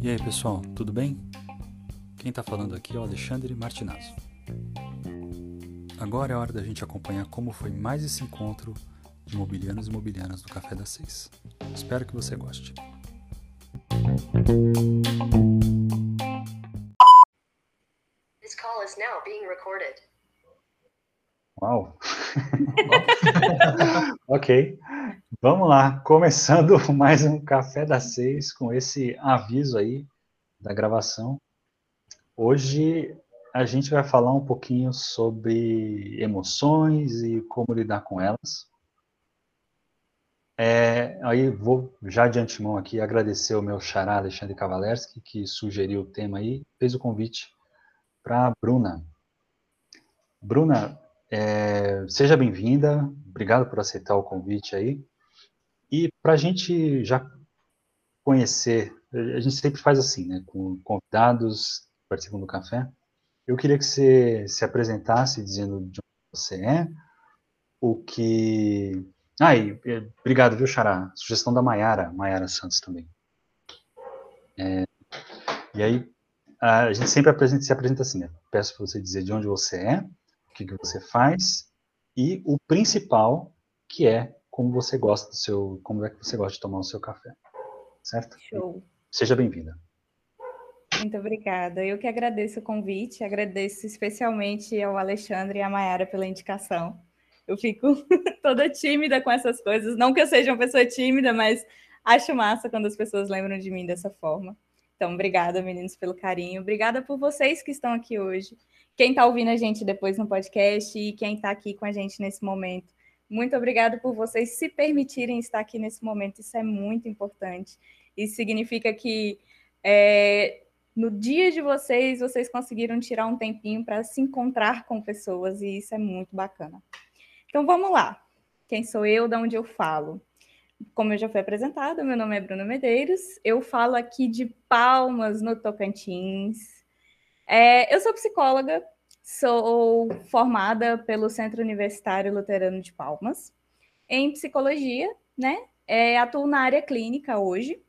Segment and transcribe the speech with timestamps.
[0.00, 1.18] E aí pessoal, tudo bem?
[2.16, 4.14] Quem está falando aqui é o Alexandre Martinazzo.
[5.98, 8.72] Agora é hora da gente acompanhar como foi mais esse encontro
[9.24, 11.28] de imobiliários e imobiliárias do Café das Seis.
[11.74, 12.72] Espero que você goste.
[18.40, 20.00] This call is now being recorded.
[21.60, 21.98] Uau!
[24.28, 24.78] ok,
[25.40, 26.00] vamos lá.
[26.00, 30.06] Começando mais um Café das Seis com esse aviso aí
[30.60, 31.40] da gravação.
[32.36, 33.16] Hoje
[33.54, 38.66] a gente vai falar um pouquinho sobre emoções e como lidar com elas.
[40.58, 46.00] É, aí vou já de antemão aqui agradecer o meu xará Alexandre Kavalerski, que sugeriu
[46.02, 47.50] o tema aí, fez o convite
[48.22, 49.04] para a Bruna.
[50.40, 50.98] Bruna,
[51.30, 55.04] é, seja bem-vinda, obrigado por aceitar o convite aí.
[55.90, 57.24] E para a gente já
[58.24, 62.88] conhecer, a gente sempre faz assim, né, com convidados que participam do café.
[63.46, 66.88] Eu queria que você se apresentasse dizendo de onde você é,
[67.80, 69.06] o que
[69.40, 69.78] ah, e,
[70.20, 71.12] obrigado, viu, Xará?
[71.14, 73.06] Sugestão da Maiara, Maiara Santos também.
[74.58, 74.84] É,
[75.74, 76.10] e aí,
[76.58, 78.30] a gente sempre apresenta, se apresenta assim, né?
[78.50, 81.66] Peço para você dizer de onde você é, o que, que você faz,
[82.16, 83.54] e o principal,
[83.86, 86.82] que é como você gosta do seu, como é que você gosta de tomar o
[86.82, 87.30] seu café,
[88.02, 88.38] certo?
[88.40, 88.82] Show.
[89.12, 89.78] Seja bem-vinda.
[90.98, 91.84] Muito obrigada.
[91.84, 96.98] Eu que agradeço o convite, agradeço especialmente ao Alexandre e à Mayara pela indicação.
[97.46, 97.86] Eu fico
[98.42, 99.94] toda tímida com essas coisas.
[99.94, 101.62] Não que eu seja uma pessoa tímida, mas
[102.02, 104.56] acho massa quando as pessoas lembram de mim dessa forma.
[104.96, 106.62] Então, obrigada, meninos, pelo carinho.
[106.62, 108.56] Obrigada por vocês que estão aqui hoje.
[108.96, 112.22] Quem está ouvindo a gente depois no podcast e quem está aqui com a gente
[112.22, 112.95] nesse momento.
[113.28, 116.40] Muito obrigada por vocês se permitirem estar aqui nesse momento.
[116.40, 117.76] Isso é muito importante.
[118.16, 119.38] Isso significa que
[119.82, 120.62] é,
[120.94, 125.78] no dia de vocês, vocês conseguiram tirar um tempinho para se encontrar com pessoas e
[125.78, 126.82] isso é muito bacana.
[127.48, 128.22] Então vamos lá.
[128.68, 130.20] Quem sou eu, de onde eu falo?
[130.94, 135.40] Como eu já fui apresentada, meu nome é Bruno Medeiros, eu falo aqui de Palmas,
[135.40, 136.58] no Tocantins.
[137.46, 138.82] É, eu sou psicóloga,
[139.26, 143.52] sou formada pelo Centro Universitário Luterano de Palmas
[144.08, 145.58] em psicologia, né?
[145.84, 147.82] É, atuo na área clínica hoje.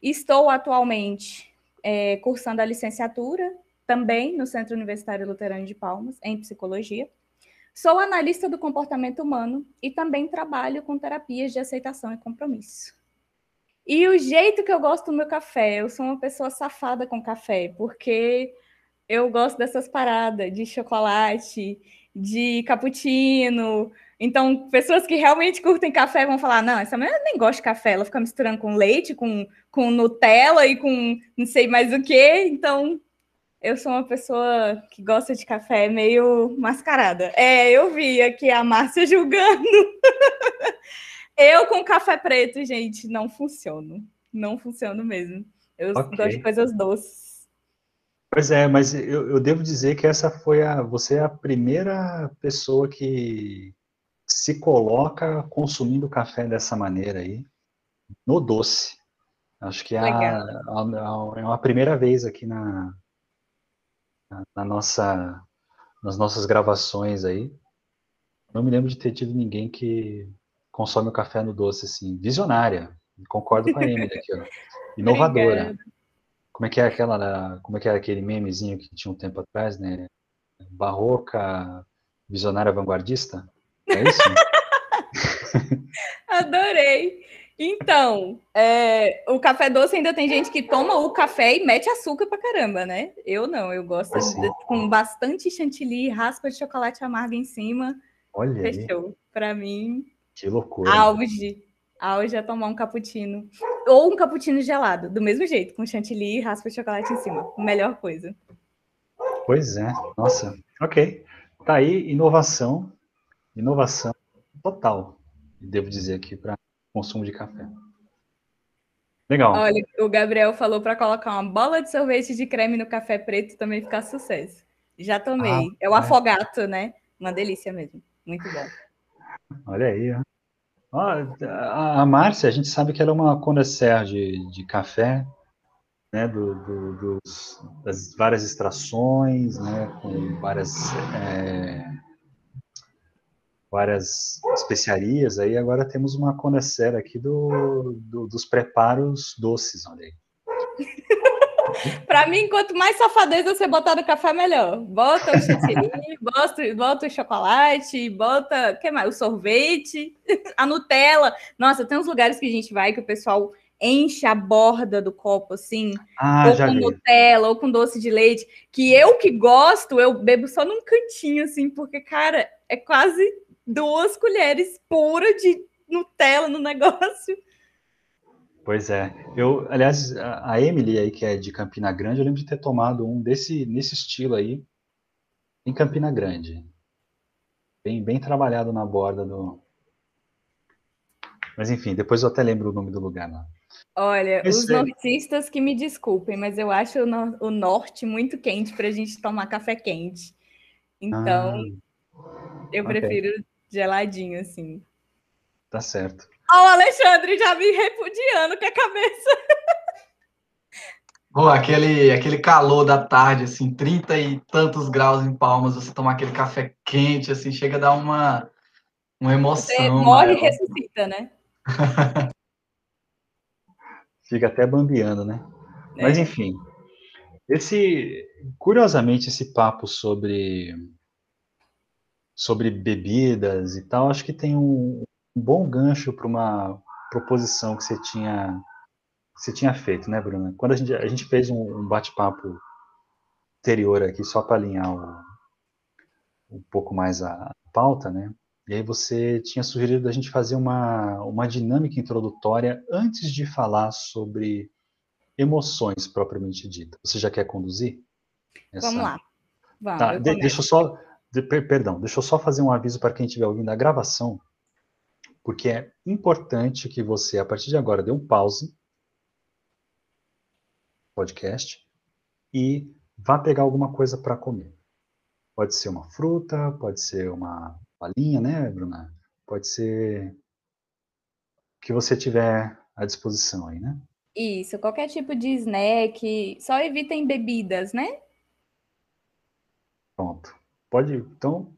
[0.00, 1.52] Estou atualmente
[1.82, 3.52] é, cursando a licenciatura
[3.88, 7.10] também no Centro Universitário Luterano de Palmas em psicologia.
[7.74, 12.96] Sou analista do comportamento humano e também trabalho com terapias de aceitação e compromisso.
[13.84, 17.20] E o jeito que eu gosto do meu café, eu sou uma pessoa safada com
[17.20, 18.54] café, porque
[19.08, 21.78] eu gosto dessas paradas de chocolate,
[22.14, 23.90] de cappuccino.
[24.20, 27.92] Então, pessoas que realmente curtem café vão falar: não, essa mulher nem gosta de café,
[27.92, 32.42] ela fica misturando com leite, com, com Nutella e com não sei mais o que.
[32.42, 33.00] Então,
[33.62, 37.32] eu sou uma pessoa que gosta de café meio mascarada.
[37.36, 39.64] É, eu vi aqui a Márcia julgando.
[41.36, 44.04] eu com café preto, gente, não funciono.
[44.32, 45.44] Não funciono mesmo.
[45.78, 46.16] Eu okay.
[46.16, 47.27] gosto de coisas doces.
[48.30, 50.82] Pois é, mas eu, eu, devo dizer que essa foi a.
[50.82, 53.74] Você é a primeira pessoa que
[54.26, 57.44] se coloca consumindo café dessa maneira aí,
[58.26, 58.96] no doce.
[59.60, 62.94] Acho que é, a, a, a, é uma primeira vez aqui na,
[64.54, 65.42] na nossa,
[66.02, 67.52] nas nossas gravações aí.
[68.52, 70.30] Não me lembro de ter tido ninguém que
[70.70, 72.96] consome o café no doce, assim, visionária.
[73.28, 74.44] Concordo com a Emily aqui, ó.
[74.96, 75.76] Inovadora.
[76.58, 79.38] Como é que é aquela, como é que é aquele memezinho que tinha um tempo
[79.38, 80.08] atrás, né?
[80.72, 81.86] Barroca,
[82.28, 83.48] visionária vanguardista?
[83.88, 84.18] É isso?
[86.26, 87.24] Adorei.
[87.56, 92.26] Então, é, o café doce ainda tem gente que toma o café e mete açúcar
[92.26, 93.12] pra caramba, né?
[93.24, 97.94] Eu não, eu gosto de, com bastante chantilly, raspa de chocolate amargo em cima.
[98.34, 99.06] Olha Fechou.
[99.06, 99.14] Aí.
[99.32, 100.06] Pra mim.
[100.34, 100.90] Que loucura.
[100.90, 101.67] Auge.
[101.98, 103.48] Auge é tomar um cappuccino.
[103.86, 107.52] Ou um cappuccino gelado, do mesmo jeito, com chantilly e raspa de chocolate em cima.
[107.58, 108.34] Melhor coisa.
[109.46, 109.92] Pois é.
[110.16, 110.56] Nossa.
[110.80, 111.24] Ok.
[111.64, 112.92] Tá aí, inovação.
[113.56, 114.12] Inovação
[114.62, 115.18] total,
[115.60, 116.54] devo dizer aqui, para
[116.92, 117.66] consumo de café.
[119.28, 119.52] Legal.
[119.52, 123.56] Olha, o Gabriel falou para colocar uma bola de sorvete de creme no café preto
[123.56, 124.64] também ficar sucesso.
[124.98, 125.50] Já tomei.
[125.50, 125.98] Ah, é o é.
[125.98, 126.94] afogato, né?
[127.20, 128.02] Uma delícia mesmo.
[128.24, 128.66] Muito bom.
[129.66, 130.22] Olha aí, ó.
[130.92, 135.26] A Márcia, a gente sabe que ela é uma connoisseur de, café,
[136.12, 140.72] né, do, do, dos, das várias extrações, né, com várias
[141.14, 141.84] é,
[143.70, 150.12] várias especiarias, aí agora temos uma conhecer aqui do, do, dos preparos doces, olha aí.
[152.06, 154.78] Para mim, quanto mais safadeza você botar no café, melhor.
[154.80, 155.90] Bota o chantilly,
[156.20, 159.08] bota, bota o chocolate, bota que mais?
[159.08, 160.16] o sorvete,
[160.56, 161.34] a Nutella.
[161.58, 165.12] Nossa, tem uns lugares que a gente vai que o pessoal enche a borda do
[165.12, 166.80] copo assim, ah, ou com vi.
[166.80, 171.44] Nutella, ou com doce de leite, que eu que gosto, eu bebo só num cantinho
[171.44, 173.22] assim, porque cara, é quase
[173.64, 177.36] duas colheres puras de Nutella no negócio.
[178.68, 179.14] Pois é.
[179.34, 183.08] Eu, aliás, a Emily aí, que é de Campina Grande, eu lembro de ter tomado
[183.08, 184.62] um desse nesse estilo aí
[185.64, 186.62] em Campina Grande.
[187.82, 189.58] Bem, bem trabalhado na borda do.
[191.56, 193.46] Mas enfim, depois eu até lembro o nome do lugar lá.
[193.96, 194.58] Olha, Esse...
[194.58, 198.88] os nortistas que me desculpem, mas eu acho o, no o norte muito quente para
[198.88, 200.36] a gente tomar café quente.
[201.00, 201.54] Então,
[202.14, 203.44] ah, eu prefiro okay.
[203.70, 204.84] geladinho, assim.
[205.70, 206.28] Tá certo.
[206.50, 209.30] Ó, o Alexandre já me repudiando com a cabeça.
[211.30, 216.12] Pô, aquele, aquele calor da tarde, assim, 30 e tantos graus em Palmas, você tomar
[216.12, 218.50] aquele café quente, assim, chega a dar uma,
[219.20, 219.76] uma emoção.
[219.76, 221.30] Você morre e ressuscita, né?
[224.24, 225.44] Fica até bambeando, né?
[225.98, 226.02] É.
[226.02, 226.54] Mas, enfim,
[227.48, 228.26] esse,
[228.58, 230.74] curiosamente, esse papo sobre
[232.34, 235.02] sobre bebidas e tal, acho que tem um
[235.38, 236.80] bom gancho para uma
[237.10, 238.60] proposição que você tinha
[239.38, 240.52] você tinha feito, né, Bruna?
[240.56, 242.58] Quando a gente, a gente fez um, bate-papo
[243.60, 248.32] anterior aqui, só para alinhar o, um pouco mais a pauta, né?
[248.68, 253.92] E aí você tinha sugerido a gente fazer uma, uma dinâmica introdutória antes de falar
[253.92, 254.70] sobre
[255.38, 256.98] emoções propriamente ditas.
[257.04, 258.00] Você já quer conduzir?
[258.72, 258.88] Essa...
[258.88, 259.18] Vamos lá.
[259.80, 260.98] Vamos, tá, de, deixa eu só,
[261.32, 264.40] de, perdão, deixa eu só fazer um aviso para quem estiver ouvindo a gravação
[265.48, 268.76] porque é importante que você, a partir de agora, dê um pause
[271.16, 271.82] podcast
[272.52, 274.76] e vá pegar alguma coisa para comer.
[275.56, 279.10] Pode ser uma fruta, pode ser uma balinha, né, Bruna?
[279.46, 283.98] Pode ser o que você tiver à disposição aí, né?
[284.36, 288.20] Isso, qualquer tipo de snack, só evitem bebidas, né?
[290.14, 290.54] Pronto.
[290.90, 291.74] Pode, então,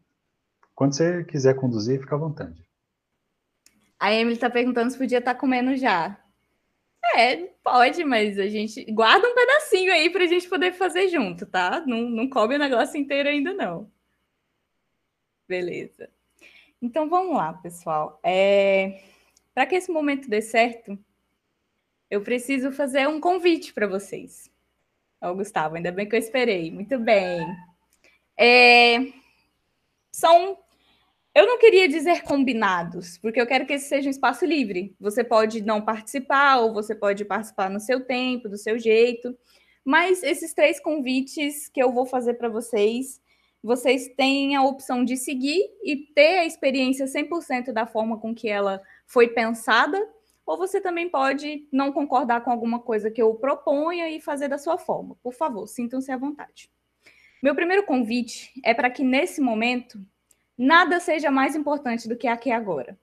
[0.74, 2.68] quando você quiser conduzir, fica à vontade.
[4.00, 6.18] A Emily está perguntando se podia estar tá comendo já.
[7.14, 11.44] É, pode, mas a gente guarda um pedacinho aí para a gente poder fazer junto,
[11.44, 11.84] tá?
[11.86, 13.90] Não, não come o negócio inteiro ainda, não.
[15.46, 16.08] Beleza.
[16.80, 18.18] Então vamos lá, pessoal.
[18.22, 19.02] É...
[19.52, 20.98] Para que esse momento dê certo,
[22.10, 24.50] eu preciso fazer um convite para vocês.
[25.20, 26.70] Ó, Gustavo, ainda bem que eu esperei.
[26.70, 27.46] Muito bem.
[28.36, 29.12] É...
[30.12, 30.58] São
[31.34, 34.94] eu não queria dizer combinados, porque eu quero que esse seja um espaço livre.
[34.98, 39.36] Você pode não participar, ou você pode participar no seu tempo, do seu jeito.
[39.84, 43.20] Mas esses três convites que eu vou fazer para vocês,
[43.62, 48.48] vocês têm a opção de seguir e ter a experiência 100% da forma com que
[48.48, 49.98] ela foi pensada,
[50.44, 54.58] ou você também pode não concordar com alguma coisa que eu proponha e fazer da
[54.58, 55.16] sua forma.
[55.22, 56.68] Por favor, sintam-se à vontade.
[57.40, 60.04] Meu primeiro convite é para que nesse momento
[60.60, 62.98] nada seja mais importante do que aqui agora.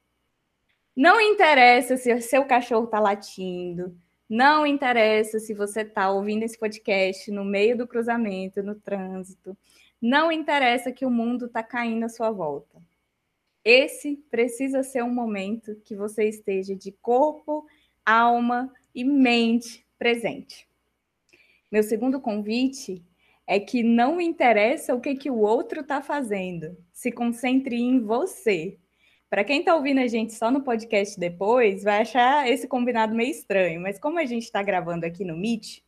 [0.95, 3.97] Não interessa se seu cachorro está latindo,
[4.29, 9.57] não interessa se você está ouvindo esse podcast no meio do cruzamento, no trânsito,
[9.99, 12.79] não interessa que o mundo está caindo à sua volta.
[13.65, 17.65] Esse precisa ser um momento que você esteja de corpo,
[18.05, 20.67] alma e mente presente.
[21.71, 23.03] Meu segundo convite
[23.47, 26.77] é que não interessa o que, que o outro está fazendo.
[26.91, 28.77] Se concentre em você.
[29.29, 33.31] Para quem está ouvindo a gente só no podcast depois, vai achar esse combinado meio
[33.31, 35.79] estranho, mas como a gente está gravando aqui no Meet,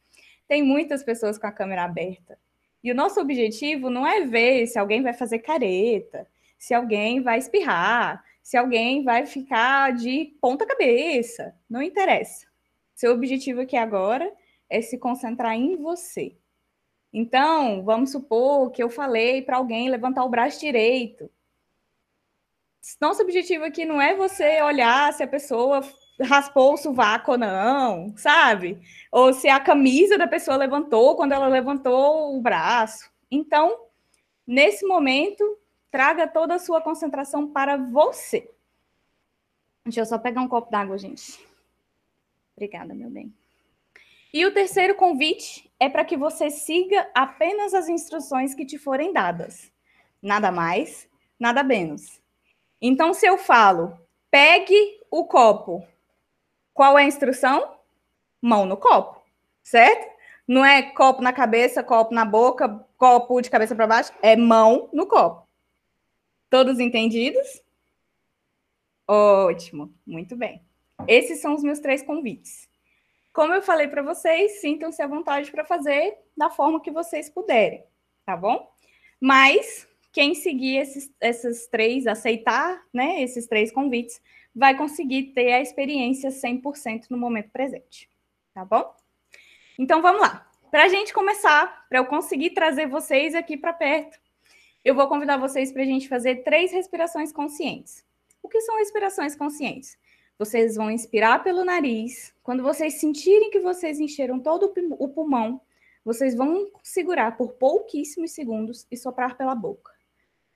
[0.48, 2.40] tem muitas pessoas com a câmera aberta.
[2.82, 7.38] E o nosso objetivo não é ver se alguém vai fazer careta, se alguém vai
[7.38, 11.54] espirrar, se alguém vai ficar de ponta cabeça.
[11.70, 12.48] Não interessa.
[12.96, 14.32] Seu objetivo aqui agora
[14.70, 16.36] é se concentrar em você.
[17.12, 21.30] Então, vamos supor que eu falei para alguém levantar o braço direito.
[23.02, 25.82] Nosso objetivo aqui não é você olhar se a pessoa
[26.22, 28.80] raspou o sovaco ou não, sabe?
[29.12, 33.10] Ou se a camisa da pessoa levantou quando ela levantou o braço.
[33.32, 33.88] Então,
[34.46, 35.58] nesse momento,
[35.90, 38.50] traga toda a sua concentração para você.
[39.84, 41.40] Deixa eu só pegar um copo d'água, gente.
[42.56, 43.34] Obrigada, meu bem.
[44.34, 49.14] E o terceiro convite é para que você siga apenas as instruções que te forem
[49.14, 49.72] dadas.
[50.22, 51.08] Nada mais,
[51.40, 52.22] nada menos.
[52.82, 53.98] Então, se eu falo,
[54.30, 55.88] pegue o copo,
[56.74, 57.76] qual é a instrução?
[58.42, 59.22] Mão no copo,
[59.64, 60.10] certo?
[60.48, 64.90] Não é copo na cabeça, copo na boca, copo de cabeça para baixo, é mão
[64.92, 65.48] no copo.
[66.50, 67.62] Todos entendidos?
[69.08, 70.62] Ótimo, muito bem.
[71.08, 72.69] Esses são os meus três convites.
[73.40, 77.86] Como eu falei para vocês, sintam-se à vontade para fazer da forma que vocês puderem,
[78.26, 78.70] tá bom?
[79.18, 84.22] Mas quem seguir esses, esses três, aceitar né, esses três convites,
[84.54, 88.10] vai conseguir ter a experiência 100% no momento presente,
[88.54, 88.94] tá bom?
[89.80, 90.46] Então vamos lá.
[90.70, 94.20] Para a gente começar, para eu conseguir trazer vocês aqui para perto,
[94.84, 98.06] eu vou convidar vocês para a gente fazer três respirações conscientes.
[98.44, 99.98] O que são respirações conscientes?
[100.40, 102.34] Vocês vão inspirar pelo nariz.
[102.42, 105.60] Quando vocês sentirem que vocês encheram todo o pulmão,
[106.04, 109.92] vocês vão segurar por pouquíssimos segundos e soprar pela boca.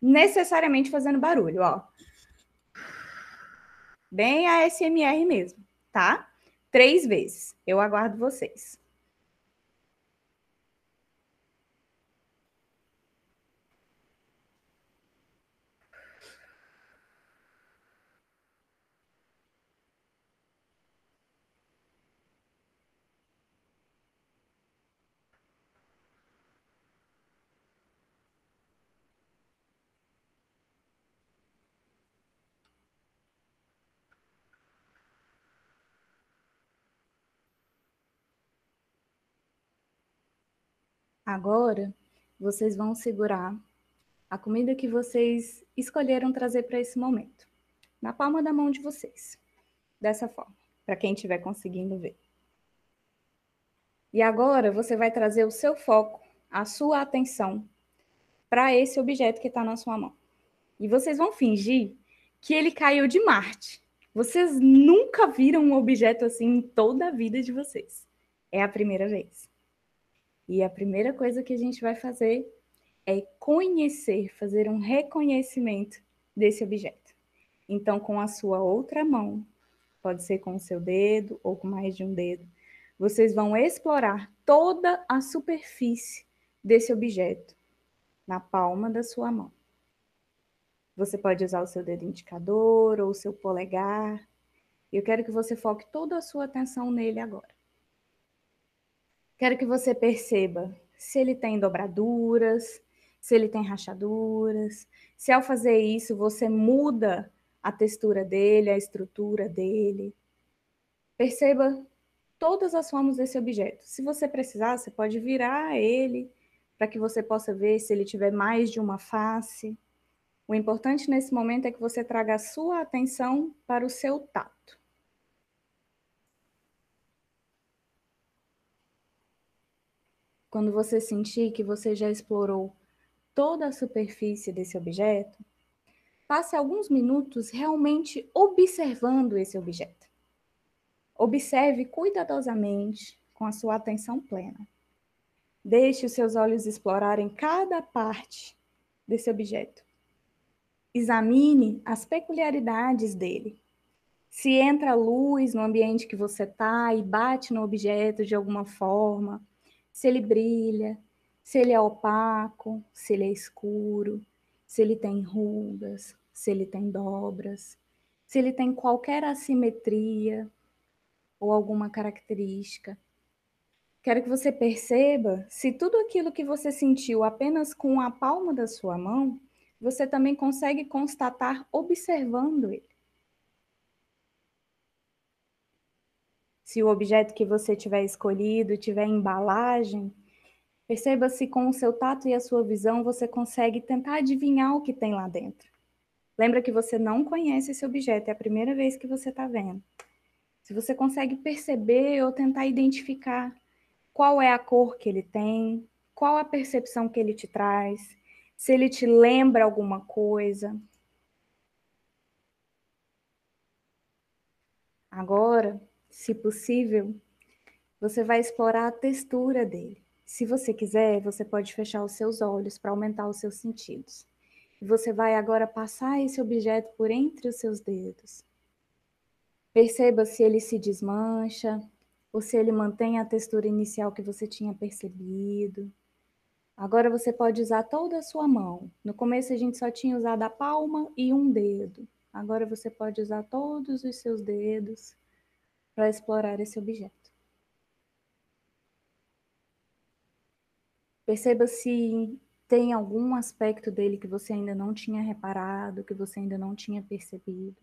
[0.01, 1.81] Necessariamente fazendo barulho, ó.
[4.09, 5.61] Bem ASMR mesmo,
[5.91, 6.29] tá?
[6.71, 7.53] Três vezes.
[7.67, 8.79] Eu aguardo vocês.
[41.33, 41.91] Agora,
[42.39, 43.59] vocês vão segurar
[44.29, 47.47] a comida que vocês escolheram trazer para esse momento,
[47.99, 49.35] na palma da mão de vocês.
[49.99, 52.15] Dessa forma, para quem estiver conseguindo ver.
[54.13, 56.21] E agora você vai trazer o seu foco,
[56.51, 57.67] a sua atenção
[58.47, 60.15] para esse objeto que está na sua mão.
[60.79, 61.95] E vocês vão fingir
[62.41, 63.81] que ele caiu de Marte.
[64.13, 68.07] Vocês nunca viram um objeto assim em toda a vida de vocês.
[68.51, 69.51] É a primeira vez.
[70.47, 72.45] E a primeira coisa que a gente vai fazer
[73.05, 76.01] é conhecer, fazer um reconhecimento
[76.35, 77.13] desse objeto.
[77.67, 79.45] Então, com a sua outra mão,
[80.01, 82.45] pode ser com o seu dedo ou com mais de um dedo,
[82.99, 86.25] vocês vão explorar toda a superfície
[86.63, 87.55] desse objeto
[88.27, 89.51] na palma da sua mão.
[90.95, 94.27] Você pode usar o seu dedo indicador ou o seu polegar.
[94.91, 97.52] Eu quero que você foque toda a sua atenção nele agora.
[99.43, 102.81] Quero que você perceba se ele tem dobraduras,
[103.19, 107.29] se ele tem rachaduras, se ao fazer isso você muda
[107.61, 110.15] a textura dele, a estrutura dele.
[111.17, 111.85] Perceba
[112.39, 113.83] todas as formas desse objeto.
[113.85, 116.31] Se você precisar, você pode virar ele
[116.77, 119.77] para que você possa ver se ele tiver mais de uma face.
[120.47, 124.81] O importante nesse momento é que você traga a sua atenção para o seu tato.
[130.53, 132.75] Quando você sentir que você já explorou
[133.33, 135.43] toda a superfície desse objeto,
[136.27, 140.07] passe alguns minutos realmente observando esse objeto.
[141.17, 144.67] Observe cuidadosamente, com a sua atenção plena.
[145.65, 148.55] Deixe os seus olhos explorarem cada parte
[149.07, 149.83] desse objeto.
[150.93, 153.59] Examine as peculiaridades dele.
[154.29, 159.43] Se entra luz no ambiente que você está e bate no objeto de alguma forma,
[159.93, 160.99] se ele brilha,
[161.43, 164.25] se ele é opaco, se ele é escuro,
[164.65, 167.77] se ele tem rugas, se ele tem dobras,
[168.25, 170.51] se ele tem qualquer assimetria
[171.39, 172.97] ou alguma característica.
[174.01, 178.67] Quero que você perceba se tudo aquilo que você sentiu apenas com a palma da
[178.67, 179.39] sua mão,
[179.79, 182.92] você também consegue constatar observando ele.
[186.73, 190.11] Se o objeto que você tiver escolhido tiver embalagem,
[190.87, 194.81] perceba se com o seu tato e a sua visão você consegue tentar adivinhar o
[194.81, 195.69] que tem lá dentro.
[196.35, 199.83] Lembra que você não conhece esse objeto, é a primeira vez que você está vendo.
[200.63, 203.55] Se você consegue perceber ou tentar identificar
[204.11, 208.01] qual é a cor que ele tem, qual a percepção que ele te traz,
[208.57, 210.75] se ele te lembra alguma coisa.
[215.11, 215.79] Agora,
[216.13, 217.15] se possível,
[217.99, 220.01] você vai explorar a textura dele.
[220.23, 224.25] Se você quiser, você pode fechar os seus olhos para aumentar os seus sentidos.
[224.79, 228.45] Você vai agora passar esse objeto por entre os seus dedos.
[229.73, 231.81] Perceba se ele se desmancha
[232.31, 235.91] ou se ele mantém a textura inicial que você tinha percebido.
[236.77, 238.89] Agora você pode usar toda a sua mão.
[239.03, 242.07] No começo a gente só tinha usado a palma e um dedo.
[242.31, 245.15] agora você pode usar todos os seus dedos
[245.95, 247.31] para explorar esse objeto.
[251.25, 256.57] Perceba se tem algum aspecto dele que você ainda não tinha reparado, que você ainda
[256.57, 257.81] não tinha percebido.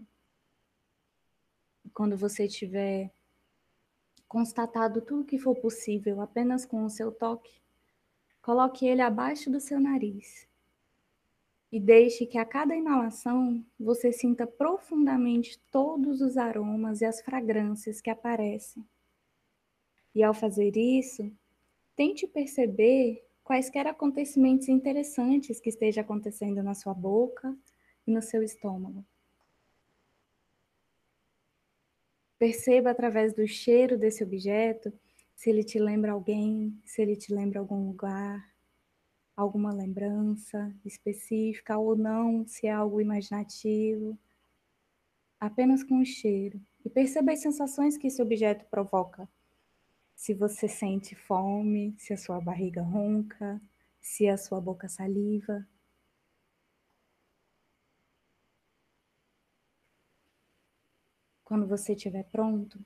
[1.94, 3.10] Quando você tiver
[4.28, 7.62] constatado tudo que for possível apenas com o seu toque,
[8.42, 10.49] coloque ele abaixo do seu nariz
[11.72, 18.00] e deixe que a cada inalação você sinta profundamente todos os aromas e as fragrâncias
[18.00, 18.84] que aparecem.
[20.14, 21.30] E ao fazer isso,
[21.94, 27.56] tente perceber quaisquer acontecimentos interessantes que estejam acontecendo na sua boca
[28.06, 29.04] e no seu estômago.
[32.38, 34.92] Perceba através do cheiro desse objeto
[35.36, 38.46] se ele te lembra alguém, se ele te lembra algum lugar,
[39.40, 44.18] alguma lembrança específica ou não, se é algo imaginativo.
[45.38, 46.60] Apenas com o cheiro.
[46.84, 49.28] E perceba as sensações que esse objeto provoca
[50.14, 53.58] se você sente fome, se a sua barriga ronca,
[54.00, 55.66] se a sua boca saliva.
[61.42, 62.78] Quando você estiver pronto,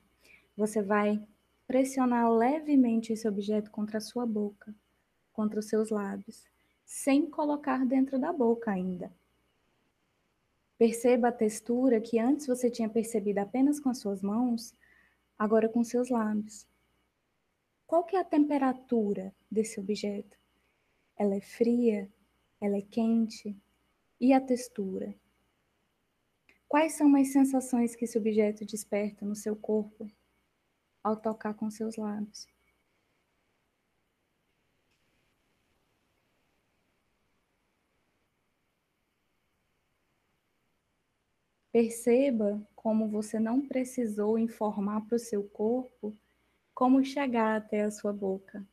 [0.55, 1.21] você vai
[1.67, 4.73] pressionar levemente esse objeto contra a sua boca,
[5.35, 6.45] contra os seus lábios,
[6.85, 9.11] sem colocar dentro da boca ainda.
[10.77, 14.73] Perceba a textura que antes você tinha percebido apenas com as suas mãos,
[15.37, 16.67] agora com seus lábios.
[17.85, 20.37] Qual que é a temperatura desse objeto?
[21.17, 22.09] Ela é fria?
[22.59, 23.55] Ela é quente?
[24.19, 25.15] E a textura?
[26.67, 30.09] Quais são as sensações que esse objeto desperta no seu corpo
[31.03, 32.47] ao tocar com seus lábios?
[41.75, 46.15] Perceba como você não precisou informar para o seu corpo
[46.73, 48.65] como chegar até a sua boca.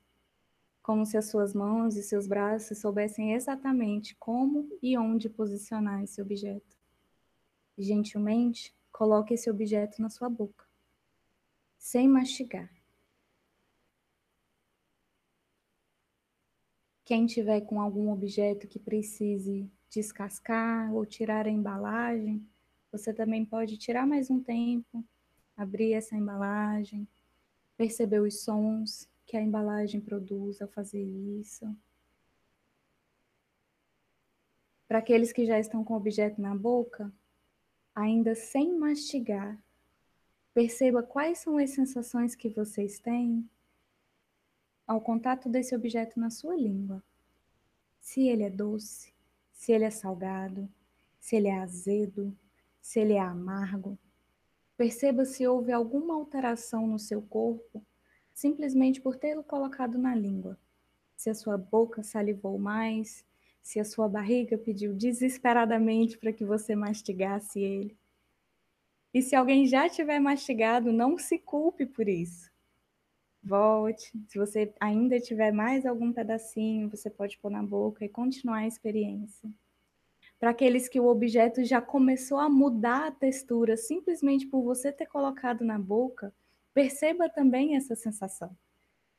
[0.80, 6.22] Como se as suas mãos e seus braços soubessem exatamente como e onde posicionar esse
[6.22, 6.78] objeto.
[7.76, 10.64] Gentilmente, coloque esse objeto na sua boca,
[11.76, 12.70] sem mastigar.
[17.04, 22.48] Quem tiver com algum objeto que precise descascar ou tirar a embalagem,
[22.92, 25.02] você também pode tirar mais um tempo,
[25.56, 27.08] abrir essa embalagem,
[27.74, 31.74] perceber os sons que a embalagem produz ao fazer isso.
[34.86, 37.10] Para aqueles que já estão com o objeto na boca,
[37.94, 39.58] ainda sem mastigar,
[40.52, 43.48] perceba quais são as sensações que vocês têm
[44.86, 47.02] ao contato desse objeto na sua língua.
[47.98, 49.14] Se ele é doce,
[49.54, 50.68] se ele é salgado,
[51.18, 52.36] se ele é azedo,
[52.82, 53.98] se ele é amargo,
[54.82, 57.84] Perceba se houve alguma alteração no seu corpo
[58.34, 60.58] simplesmente por tê-lo colocado na língua.
[61.16, 63.24] Se a sua boca salivou mais,
[63.62, 67.96] se a sua barriga pediu desesperadamente para que você mastigasse ele.
[69.14, 72.50] E se alguém já tiver mastigado, não se culpe por isso.
[73.40, 74.10] Volte.
[74.26, 78.66] Se você ainda tiver mais algum pedacinho, você pode pôr na boca e continuar a
[78.66, 79.48] experiência
[80.42, 85.06] para aqueles que o objeto já começou a mudar a textura simplesmente por você ter
[85.06, 86.34] colocado na boca,
[86.74, 88.50] perceba também essa sensação.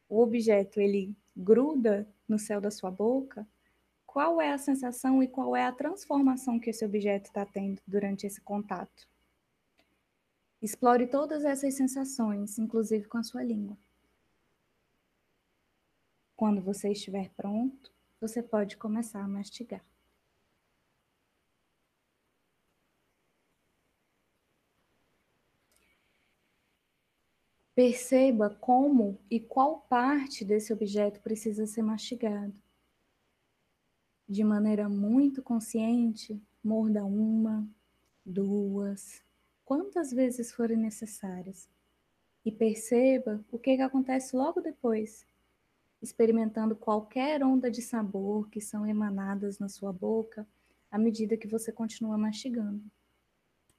[0.10, 3.48] O objeto ele gruda no céu da sua boca.
[4.06, 8.28] Qual é a sensação e qual é a transformação que esse objeto está tendo durante
[8.28, 9.08] esse contato?
[10.62, 13.78] Explore todas essas sensações, inclusive com a sua língua.
[16.36, 19.93] Quando você estiver pronto, você pode começar a mastigar.
[27.76, 32.54] Perceba como e qual parte desse objeto precisa ser mastigado.
[34.30, 37.68] De maneira muito consciente, morda uma,
[38.24, 39.24] duas,
[39.66, 41.68] quantas vezes forem necessárias.
[42.46, 45.26] E perceba o que, que acontece logo depois,
[46.00, 50.48] experimentando qualquer onda de sabor que são emanadas na sua boca
[50.92, 52.84] à medida que você continua mastigando,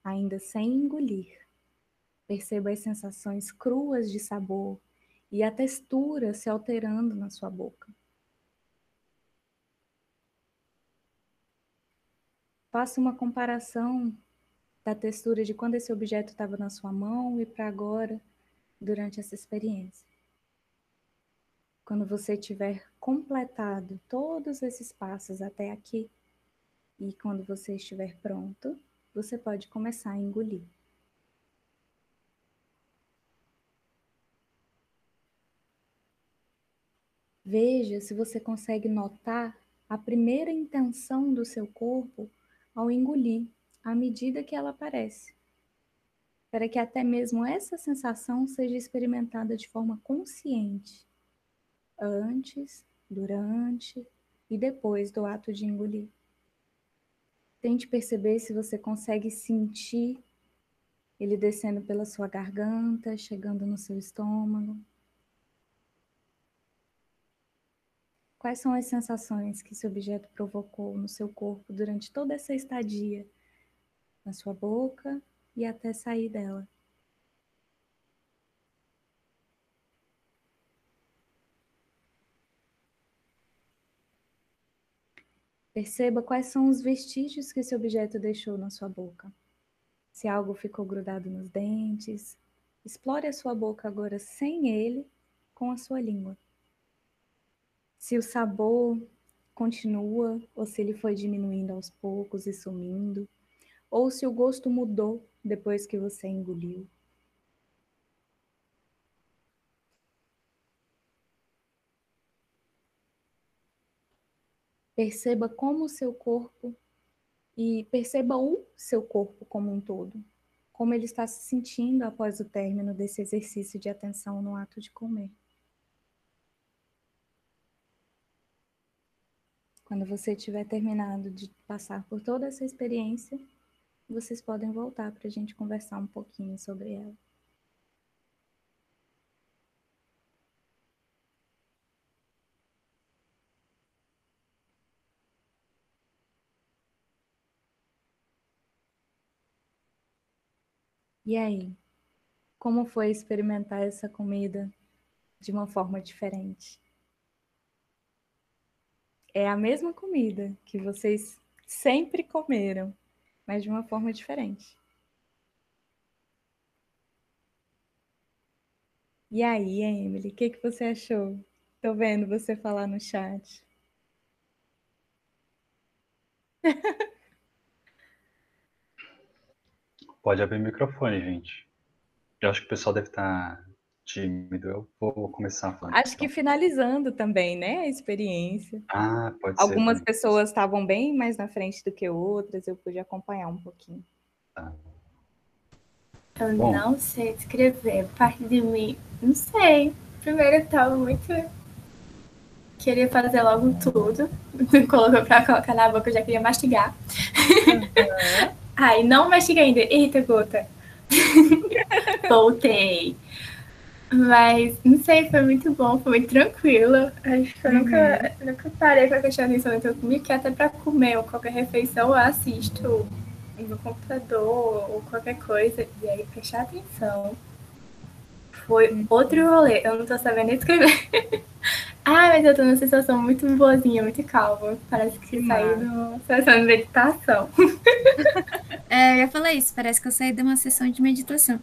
[0.02, 1.43] ainda sem engolir.
[2.26, 4.80] Perceba as sensações cruas de sabor
[5.30, 7.92] e a textura se alterando na sua boca.
[12.70, 14.16] Faça uma comparação
[14.84, 18.20] da textura de quando esse objeto estava na sua mão e para agora,
[18.80, 20.06] durante essa experiência.
[21.84, 26.10] Quando você tiver completado todos esses passos até aqui,
[26.98, 28.78] e quando você estiver pronto,
[29.14, 30.73] você pode começar a engolir.
[37.56, 39.56] Veja se você consegue notar
[39.88, 42.28] a primeira intenção do seu corpo
[42.74, 43.46] ao engolir,
[43.84, 45.36] à medida que ela aparece.
[46.50, 51.06] Para que até mesmo essa sensação seja experimentada de forma consciente,
[51.96, 54.04] antes, durante
[54.50, 56.08] e depois do ato de engolir.
[57.60, 60.18] Tente perceber se você consegue sentir
[61.20, 64.76] ele descendo pela sua garganta, chegando no seu estômago.
[68.44, 73.26] Quais são as sensações que esse objeto provocou no seu corpo durante toda essa estadia
[74.22, 75.22] na sua boca
[75.57, 76.68] e até sair dela?
[85.72, 89.33] Perceba quais são os vestígios que esse objeto deixou na sua boca.
[90.12, 92.37] Se algo ficou grudado nos dentes,
[92.85, 95.11] explore a sua boca agora sem ele,
[95.54, 96.37] com a sua língua
[98.04, 99.00] se o sabor
[99.54, 103.26] continua ou se ele foi diminuindo aos poucos e sumindo,
[103.90, 106.86] ou se o gosto mudou depois que você engoliu.
[114.94, 116.76] Perceba como o seu corpo
[117.56, 120.22] e perceba o seu corpo como um todo,
[120.74, 124.90] como ele está se sentindo após o término desse exercício de atenção no ato de
[124.90, 125.30] comer.
[129.84, 133.40] Quando você tiver terminado de passar por toda essa experiência,
[134.08, 137.14] vocês podem voltar para a gente conversar um pouquinho sobre ela.
[151.26, 151.76] E aí,
[152.58, 154.70] como foi experimentar essa comida
[155.40, 156.80] de uma forma diferente?
[159.34, 162.96] É a mesma comida que vocês sempre comeram,
[163.46, 164.78] mas de uma forma diferente.
[169.30, 171.44] E aí, Emily, o que, que você achou?
[171.82, 173.64] Tô vendo você falar no chat.
[180.22, 181.68] Pode abrir o microfone, gente.
[182.40, 183.73] Eu acho que o pessoal deve estar tá
[184.04, 184.68] tímido.
[184.68, 185.96] Eu vou começar falando.
[185.96, 188.82] Acho que finalizando também, né, a experiência.
[188.88, 190.04] Ah, pode Algumas ser.
[190.04, 194.04] pessoas estavam bem mais na frente do que outras, eu pude acompanhar um pouquinho.
[194.54, 194.72] Tá.
[196.40, 196.72] Eu Bom.
[196.72, 198.08] não sei descrever.
[198.18, 199.92] Parte de mim, não sei.
[200.20, 201.32] Primeiro eu tava muito.
[202.78, 204.28] Queria fazer logo tudo.
[204.88, 206.94] Colocou pra colocar na boca, eu já queria mastigar.
[208.76, 209.80] Ai, não mastiguei ainda.
[209.80, 210.66] Eita, gota.
[212.28, 213.16] Voltei.
[214.14, 217.11] Mas, não sei, foi muito bom, foi muito tranquilo.
[217.24, 220.50] Acho que eu nunca, nunca parei pra prestar atenção no que eu comi, que até
[220.53, 223.07] pra comer ou qualquer refeição eu assisto
[223.59, 225.87] no computador ou qualquer coisa.
[226.00, 227.35] E aí, prestar atenção.
[228.66, 229.81] Foi outro rolê.
[229.85, 231.09] Eu não tô sabendo nem escrever.
[232.05, 234.79] ah, mas eu tô numa sensação muito boazinha, muito calma.
[234.88, 237.48] Parece que, Que saí de uma sessão de meditação.
[238.90, 241.59] É, eu ia falar isso, parece que eu saí de uma sessão de meditação.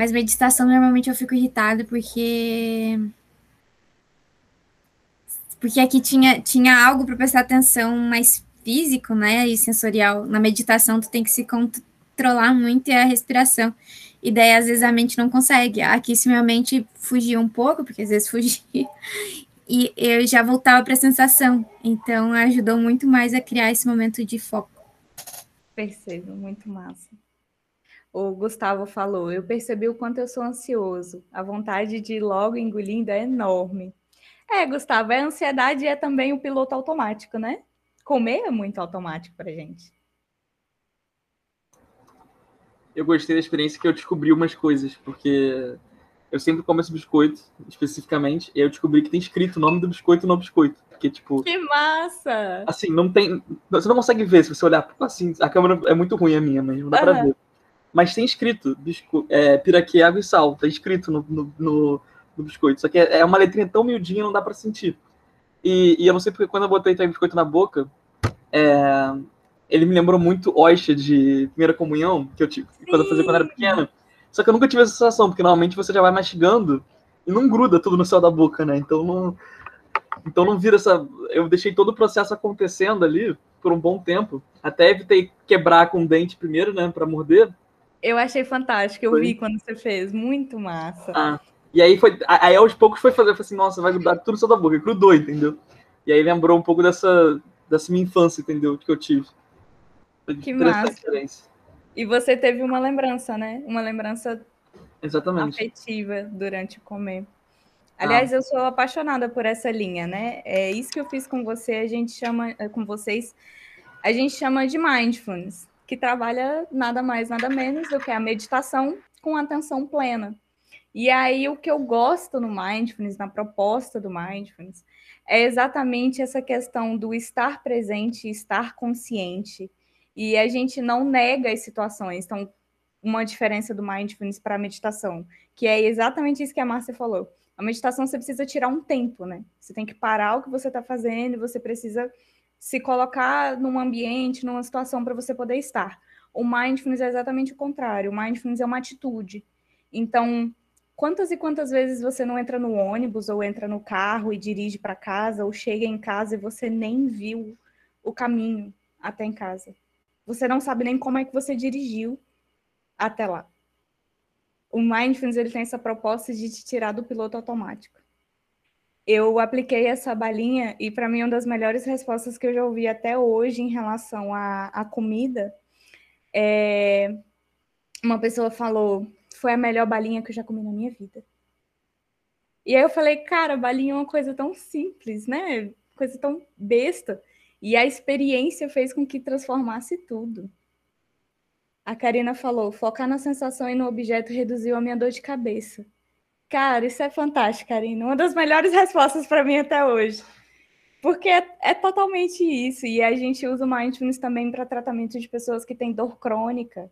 [0.00, 2.98] Mas meditação normalmente eu fico irritada porque.
[5.60, 9.46] Porque aqui tinha, tinha algo para prestar atenção mais físico, né?
[9.46, 10.24] E sensorial.
[10.24, 13.74] Na meditação, tu tem que se controlar muito e a respiração.
[14.22, 15.82] E daí, às vezes, a mente não consegue.
[15.82, 18.62] Aqui, se minha mente fugia um pouco, porque às vezes fugia,
[19.68, 21.62] e eu já voltava para a sensação.
[21.84, 24.70] Então, ajudou muito mais a criar esse momento de foco.
[25.76, 27.10] Percebo, muito massa.
[28.12, 31.24] O Gustavo falou: eu percebi o quanto eu sou ansioso.
[31.32, 33.94] A vontade de ir logo engolindo é enorme.
[34.50, 37.62] É, Gustavo, a ansiedade é também o piloto automático, né?
[38.04, 39.92] Comer é muito automático pra gente.
[42.94, 45.76] eu gostei da experiência que eu descobri umas coisas, porque
[46.30, 49.88] eu sempre como esse biscoito, especificamente, e eu descobri que tem escrito o nome do
[49.88, 50.82] biscoito no biscoito.
[50.88, 52.64] Porque, tipo, Que massa!
[52.66, 53.42] assim, não tem.
[53.70, 54.94] Você não consegue ver se você olhar.
[55.00, 57.24] Assim, a câmera é muito ruim a minha, mas não dá pra Aham.
[57.24, 57.36] ver.
[57.92, 59.26] Mas tem escrito bisco...
[59.28, 60.54] é, piraquê, água e sal.
[60.56, 62.00] Tá escrito no, no, no-
[62.36, 62.80] no biscoito.
[62.80, 64.96] Só que é é uma letrinha tão miudinha, não dá pra sentir.
[65.62, 67.90] E, e eu não sei porque quando eu botei o biscoito na boca,
[68.52, 69.12] é,
[69.68, 73.36] ele me lembrou muito Oxa de primeira comunhão, que eu tive quando eu fazia quando
[73.36, 73.88] eu era pequeno.
[74.32, 76.82] Só que eu nunca tive essa sensação, porque normalmente você já vai mastigando
[77.26, 78.76] e não gruda tudo no céu da boca, né?
[78.76, 79.36] Então não.
[80.26, 81.06] Então não vira essa.
[81.30, 84.42] Eu deixei todo o processo acontecendo ali por um bom tempo.
[84.62, 86.90] Até evitei quebrar com o dente primeiro, né?
[86.94, 87.52] Pra morder.
[88.02, 89.20] Eu achei fantástico, eu Foi.
[89.20, 91.12] vi quando você fez, muito massa.
[91.14, 91.40] Ah,
[91.72, 92.18] e aí foi.
[92.26, 94.78] Aí aos poucos foi fazer, eu falei assim, nossa, vai grudar tudo céu da boca,
[94.78, 95.58] grudou, entendeu?
[96.06, 98.78] E aí lembrou um pouco dessa, dessa minha infância, entendeu?
[98.78, 99.26] Que eu tive.
[100.24, 100.94] Foi Que massa.
[101.94, 103.62] E você teve uma lembrança, né?
[103.66, 104.40] Uma lembrança
[105.02, 105.54] Exatamente.
[105.54, 107.24] afetiva durante o comer.
[107.98, 108.04] Ah.
[108.04, 110.40] Aliás, eu sou apaixonada por essa linha, né?
[110.44, 113.34] É isso que eu fiz com você, a gente chama com vocês,
[114.02, 118.96] a gente chama de mindfulness, que trabalha nada mais, nada menos do que a meditação
[119.20, 120.38] com atenção plena.
[120.94, 124.84] E aí o que eu gosto no mindfulness, na proposta do mindfulness,
[125.26, 129.68] é exatamente essa questão do estar presente, estar consciente.
[130.14, 132.24] E a gente não nega as situações.
[132.24, 132.48] Então,
[133.02, 135.26] uma diferença do mindfulness para a meditação,
[135.56, 137.28] que é exatamente isso que a Márcia falou.
[137.58, 139.44] A meditação você precisa tirar um tempo, né?
[139.58, 142.08] Você tem que parar o que você está fazendo, você precisa
[142.60, 145.98] se colocar num ambiente, numa situação para você poder estar.
[146.32, 148.10] O mindfulness é exatamente o contrário.
[148.10, 149.42] O mindfulness é uma atitude.
[149.90, 150.54] Então,
[150.94, 154.78] quantas e quantas vezes você não entra no ônibus ou entra no carro e dirige
[154.78, 157.58] para casa ou chega em casa e você nem viu
[158.04, 159.74] o caminho até em casa?
[160.26, 162.20] Você não sabe nem como é que você dirigiu
[162.98, 163.48] até lá.
[164.70, 167.98] O mindfulness ele tem essa proposta de te tirar do piloto automático.
[169.06, 172.86] Eu apliquei essa balinha e para mim uma das melhores respostas que eu já ouvi
[172.86, 175.54] até hoje em relação à, à comida
[176.34, 177.14] é
[178.04, 181.24] uma pessoa falou foi a melhor balinha que eu já comi na minha vida.
[182.64, 185.72] E aí eu falei, cara, balinha é uma coisa tão simples, né?
[185.96, 187.22] Coisa tão besta.
[187.60, 190.50] E a experiência fez com que transformasse tudo.
[191.84, 195.86] A Karina falou: focar na sensação e no objeto reduziu a minha dor de cabeça.
[196.50, 198.04] Cara, isso é fantástico, Karina.
[198.04, 200.24] Uma das melhores respostas para mim até hoje.
[201.00, 202.84] Porque é, é totalmente isso.
[202.86, 206.90] E a gente usa o mindfulness também para tratamento de pessoas que têm dor crônica,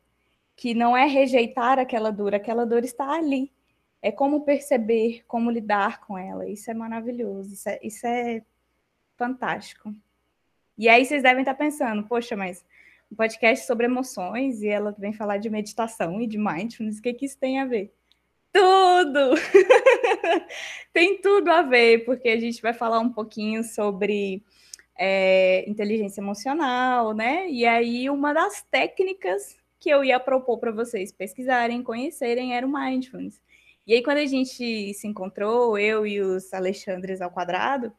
[0.54, 3.52] que não é rejeitar aquela dor, aquela dor está ali.
[4.00, 6.48] É como perceber, como lidar com ela.
[6.48, 8.42] Isso é maravilhoso, isso é, isso é
[9.16, 9.92] fantástico.
[10.78, 12.64] E aí vocês devem estar pensando, poxa, mas
[13.10, 17.12] um podcast sobre emoções e ela vem falar de meditação e de mindfulness, o que,
[17.12, 17.92] que isso tem a ver?
[18.58, 19.36] Tudo!
[20.92, 24.42] tem tudo a ver, porque a gente vai falar um pouquinho sobre
[24.98, 27.48] é, inteligência emocional, né?
[27.48, 32.72] E aí, uma das técnicas que eu ia propor para vocês pesquisarem, conhecerem, era o
[32.72, 33.40] mindfulness.
[33.86, 37.92] E aí, quando a gente se encontrou, eu e os Alexandres ao quadrado,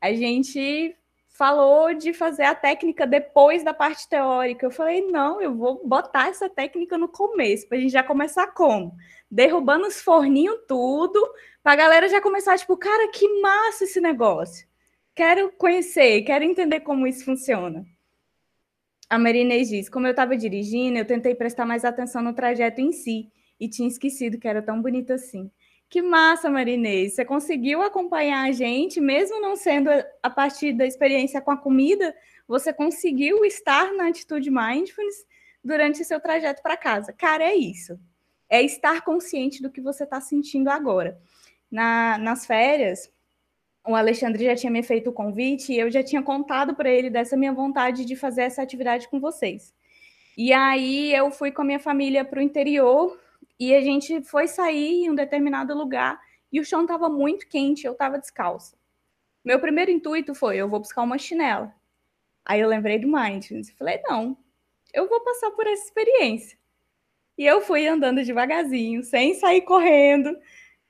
[0.00, 0.96] a gente
[1.38, 4.66] falou de fazer a técnica depois da parte teórica.
[4.66, 8.48] Eu falei, não, eu vou botar essa técnica no começo, para a gente já começar
[8.48, 8.96] como?
[9.30, 11.16] Derrubando os forninhos tudo,
[11.62, 14.66] para a galera já começar, tipo, cara, que massa esse negócio.
[15.14, 17.86] Quero conhecer, quero entender como isso funciona.
[19.08, 22.90] A Marinês diz, como eu estava dirigindo, eu tentei prestar mais atenção no trajeto em
[22.90, 25.48] si, e tinha esquecido que era tão bonito assim.
[25.88, 27.14] Que massa, Marinês.
[27.14, 29.88] Você conseguiu acompanhar a gente, mesmo não sendo
[30.22, 32.14] a partir da experiência com a comida,
[32.46, 35.26] você conseguiu estar na atitude mindfulness
[35.64, 37.12] durante seu trajeto para casa.
[37.12, 37.98] Cara, é isso.
[38.50, 41.18] É estar consciente do que você está sentindo agora.
[41.70, 43.10] Na, nas férias,
[43.86, 47.08] o Alexandre já tinha me feito o convite e eu já tinha contado para ele
[47.08, 49.74] dessa minha vontade de fazer essa atividade com vocês.
[50.36, 53.18] E aí eu fui com a minha família para o interior
[53.58, 56.20] e a gente foi sair em um determinado lugar
[56.52, 58.76] e o chão estava muito quente, eu estava descalça.
[59.44, 61.74] Meu primeiro intuito foi, eu vou buscar uma chinela.
[62.44, 63.70] Aí eu lembrei do Mindfulness.
[63.72, 64.36] Falei, não,
[64.92, 66.58] eu vou passar por essa experiência.
[67.36, 70.36] E eu fui andando devagarzinho, sem sair correndo,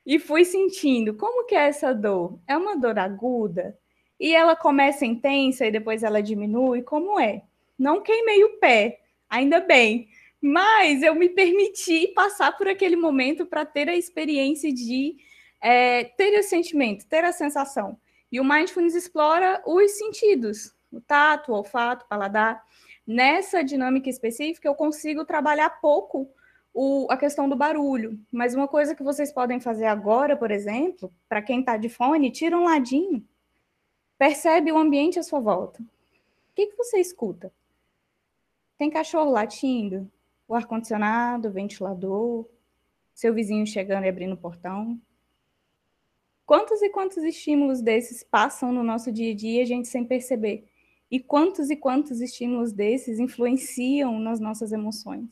[0.07, 2.39] e fui sentindo como que é essa dor.
[2.47, 3.79] É uma dor aguda?
[4.19, 6.83] E ela começa intensa e depois ela diminui?
[6.83, 7.43] Como é?
[7.79, 10.09] Não queimei o pé, ainda bem.
[10.41, 15.17] Mas eu me permiti passar por aquele momento para ter a experiência de
[15.61, 17.99] é, ter o sentimento, ter a sensação.
[18.31, 22.63] E o Mindfulness explora os sentidos, o tato, o olfato, o paladar.
[23.07, 26.31] Nessa dinâmica específica, eu consigo trabalhar pouco
[26.75, 28.21] o, a questão do barulho.
[28.31, 32.31] Mas uma coisa que vocês podem fazer agora, por exemplo, para quem está de fone,
[32.31, 33.27] tira um ladinho.
[34.19, 35.81] Percebe o ambiente à sua volta.
[35.81, 37.53] O que, que você escuta?
[38.77, 40.11] Tem cachorro latindo?
[40.49, 42.49] O ar-condicionado, o ventilador,
[43.15, 44.99] seu vizinho chegando e abrindo o portão.
[46.47, 50.67] Quantos e quantos estímulos desses passam no nosso dia a dia, a gente sem perceber?
[51.11, 55.29] E quantos e quantos estímulos desses influenciam nas nossas emoções?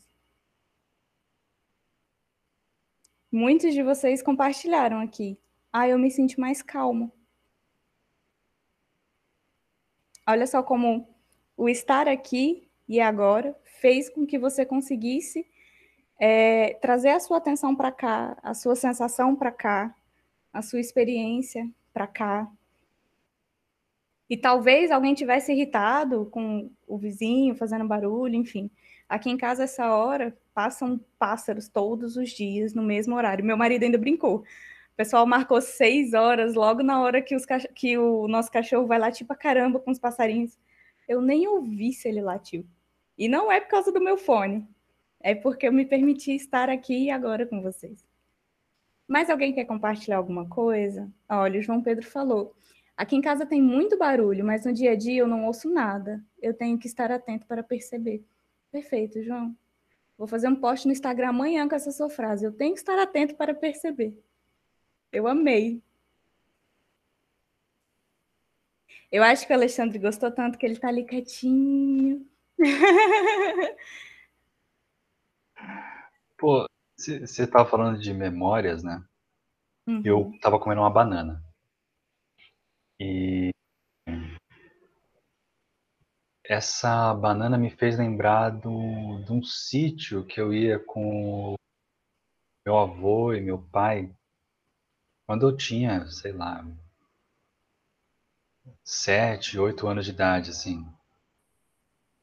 [3.33, 5.39] Muitos de vocês compartilharam aqui.
[5.73, 7.11] Ah, eu me sinto mais calmo.
[10.27, 11.09] Olha só como
[11.57, 15.47] o estar aqui e agora fez com que você conseguisse
[16.19, 19.95] é, trazer a sua atenção para cá, a sua sensação para cá,
[20.53, 22.51] a sua experiência para cá.
[24.29, 28.69] E talvez alguém tivesse irritado com o vizinho fazendo barulho, enfim.
[29.09, 33.45] Aqui em casa, essa hora, passam pássaros todos os dias, no mesmo horário.
[33.45, 34.39] Meu marido ainda brincou.
[34.39, 38.99] O pessoal marcou seis horas, logo na hora que, os, que o nosso cachorro vai
[38.99, 40.59] latir pra caramba com os passarinhos.
[41.09, 42.67] Eu nem ouvi se ele latiu.
[43.17, 44.67] E não é por causa do meu fone.
[45.21, 48.07] É porque eu me permiti estar aqui agora com vocês.
[49.09, 51.11] Mais alguém quer compartilhar alguma coisa?
[51.29, 52.55] Olha, o João Pedro falou.
[52.97, 56.25] Aqui em casa tem muito barulho, mas no dia a dia eu não ouço nada.
[56.41, 58.25] Eu tenho que estar atento para perceber.
[58.73, 59.57] Perfeito, João.
[60.19, 62.45] Vou fazer um post no Instagram amanhã com essa sua frase.
[62.45, 64.19] Eu tenho que estar atento para perceber.
[65.13, 65.83] Eu amei.
[69.13, 72.27] Eu acho que o Alexandre gostou tanto que ele está ali quietinho.
[76.39, 76.67] Pô,
[76.97, 79.03] você estava falando de memórias, né?
[79.87, 80.03] Uhum.
[80.05, 81.43] Eu estava comendo uma banana.
[82.99, 83.51] E
[86.45, 91.55] essa banana me fez lembrar do, de um sítio que eu ia com
[92.65, 94.15] meu avô e meu pai
[95.27, 96.65] quando eu tinha, sei lá,
[98.85, 100.87] sete, oito anos de idade, assim.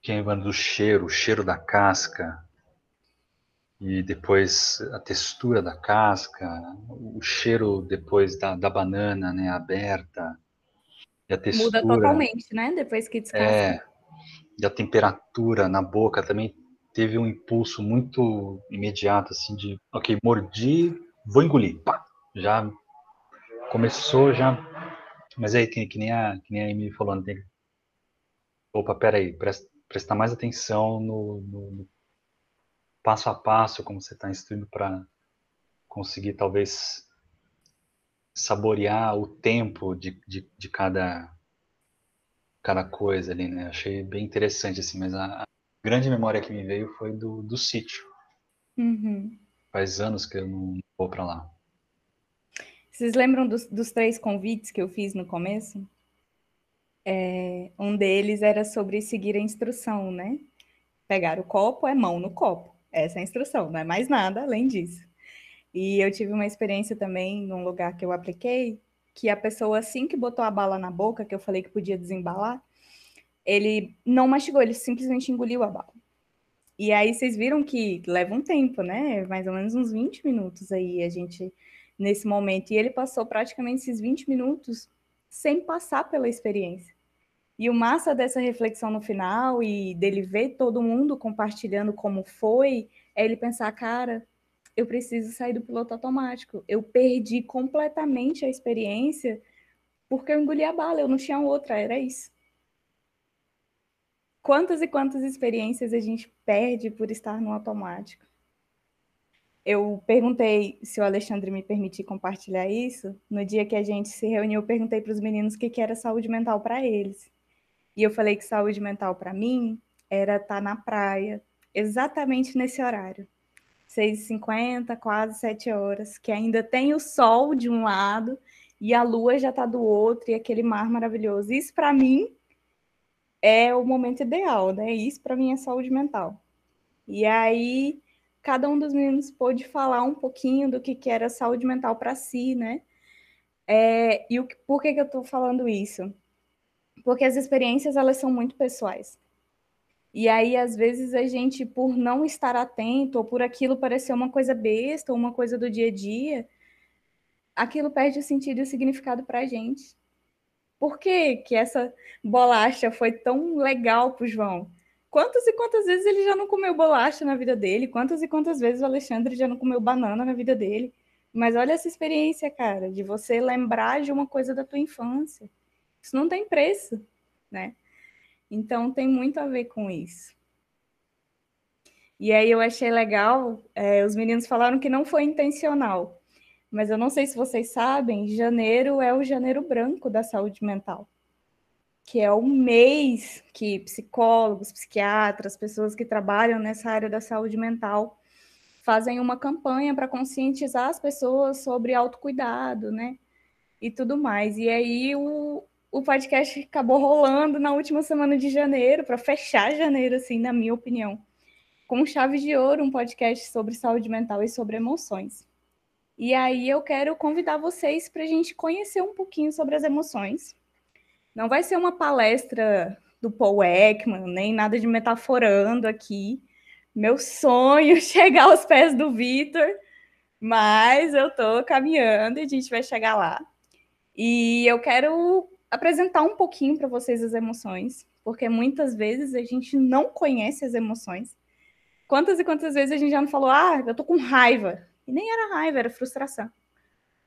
[0.03, 2.43] Fiquei lembrando do cheiro, o cheiro da casca,
[3.79, 6.45] e depois a textura da casca,
[6.89, 10.37] o cheiro depois da, da banana, né, aberta,
[11.29, 11.81] e a textura...
[11.81, 13.45] Muda totalmente, né, depois que descasca.
[13.45, 13.81] É,
[14.59, 16.53] e a temperatura na boca também
[16.93, 22.69] teve um impulso muito imediato, assim, de, ok, mordi, vou engolir, pá, já
[23.71, 24.57] começou, já,
[25.37, 27.41] mas aí, que, que nem a, que nem a Amy falou, tem
[28.73, 31.89] opa, peraí, presta, prestar mais atenção no, no, no
[33.03, 35.05] passo a passo, como você está instruindo para
[35.87, 37.07] conseguir, talvez,
[38.35, 41.31] saborear o tempo de, de, de cada
[42.63, 43.67] cada coisa ali, né?
[43.67, 45.43] Achei bem interessante, assim, mas a, a
[45.83, 48.01] grande memória que me veio foi do, do sítio.
[48.77, 49.37] Uhum.
[49.69, 51.53] Faz anos que eu não vou para lá.
[52.89, 55.85] Vocês lembram dos, dos, três convites que eu fiz no começo?
[57.05, 60.39] É, um deles era sobre seguir a instrução, né?
[61.07, 62.75] Pegar o copo é mão no copo.
[62.91, 65.03] Essa é a instrução, não é mais nada além disso.
[65.73, 68.79] E eu tive uma experiência também num lugar que eu apliquei,
[69.15, 71.97] que a pessoa, assim que botou a bala na boca, que eu falei que podia
[71.97, 72.61] desembalar,
[73.45, 75.93] ele não mastigou, ele simplesmente engoliu a bala.
[76.77, 79.25] E aí vocês viram que leva um tempo, né?
[79.27, 81.53] Mais ou menos uns 20 minutos aí a gente
[81.97, 82.71] nesse momento.
[82.71, 84.89] E ele passou praticamente esses 20 minutos
[85.29, 86.92] sem passar pela experiência.
[87.57, 92.89] E o massa dessa reflexão no final e dele ver todo mundo compartilhando como foi,
[93.15, 94.25] é ele pensar, cara,
[94.75, 96.63] eu preciso sair do piloto automático.
[96.67, 99.41] Eu perdi completamente a experiência
[100.09, 102.31] porque eu engoli a bala, eu não tinha outra, era isso.
[104.41, 108.25] Quantas e quantas experiências a gente perde por estar no automático?
[109.65, 113.17] Eu perguntei se o Alexandre me permitir compartilhar isso.
[113.29, 115.81] No dia que a gente se reuniu, eu perguntei para os meninos o que, que
[115.81, 117.31] era saúde mental para eles.
[117.95, 119.79] E eu falei que saúde mental para mim
[120.09, 121.41] era estar na praia,
[121.73, 123.27] exatamente nesse horário
[123.87, 128.37] 6h50, quase 7 horas, que ainda tem o sol de um lado
[128.81, 131.53] e a lua já está do outro, e aquele mar maravilhoso.
[131.53, 132.35] Isso, para mim,
[133.41, 134.91] é o momento ideal, né?
[134.91, 136.43] Isso, para mim, é saúde mental.
[137.07, 138.01] E aí,
[138.41, 142.15] cada um dos meninos pôde falar um pouquinho do que, que era saúde mental para
[142.15, 142.81] si, né?
[143.65, 146.13] É, e o, por que, que eu estou falando isso?
[147.03, 149.17] Porque as experiências, elas são muito pessoais.
[150.13, 154.29] E aí, às vezes, a gente, por não estar atento, ou por aquilo parecer uma
[154.29, 156.47] coisa besta, ou uma coisa do dia a dia,
[157.55, 159.95] aquilo perde o sentido e o significado para a gente.
[160.79, 164.69] Por que, que essa bolacha foi tão legal para o João?
[165.09, 167.87] Quantas e quantas vezes ele já não comeu bolacha na vida dele?
[167.87, 170.93] Quantas e quantas vezes o Alexandre já não comeu banana na vida dele?
[171.31, 175.49] Mas olha essa experiência, cara, de você lembrar de uma coisa da tua infância.
[176.03, 177.01] Isso não tem preço,
[177.49, 177.75] né?
[178.51, 180.35] Então tem muito a ver com isso.
[182.19, 186.21] E aí eu achei legal, é, os meninos falaram que não foi intencional,
[186.69, 191.09] mas eu não sei se vocês sabem, janeiro é o janeiro branco da saúde mental,
[192.03, 198.19] que é o mês que psicólogos, psiquiatras, pessoas que trabalham nessa área da saúde mental
[198.83, 203.17] fazem uma campanha para conscientizar as pessoas sobre autocuidado, né?
[203.81, 204.57] E tudo mais.
[204.57, 205.63] E aí o,
[205.93, 210.73] o podcast acabou rolando na última semana de janeiro, para fechar janeiro, assim, na minha
[210.73, 211.21] opinião,
[211.87, 215.47] com chave de ouro, um podcast sobre saúde mental e sobre emoções.
[216.17, 220.55] E aí eu quero convidar vocês para a gente conhecer um pouquinho sobre as emoções.
[221.35, 226.41] Não vai ser uma palestra do Paul Ekman, nem nada de metaforando aqui.
[226.95, 229.69] Meu sonho é chegar aos pés do Vitor,
[230.39, 233.39] mas eu estou caminhando e a gente vai chegar lá.
[234.15, 239.75] E eu quero apresentar um pouquinho para vocês as emoções, porque muitas vezes a gente
[239.75, 241.35] não conhece as emoções.
[242.07, 244.87] Quantas e quantas vezes a gente já não falou, ah, eu tô com raiva.
[245.07, 246.47] E nem era raiva, era frustração.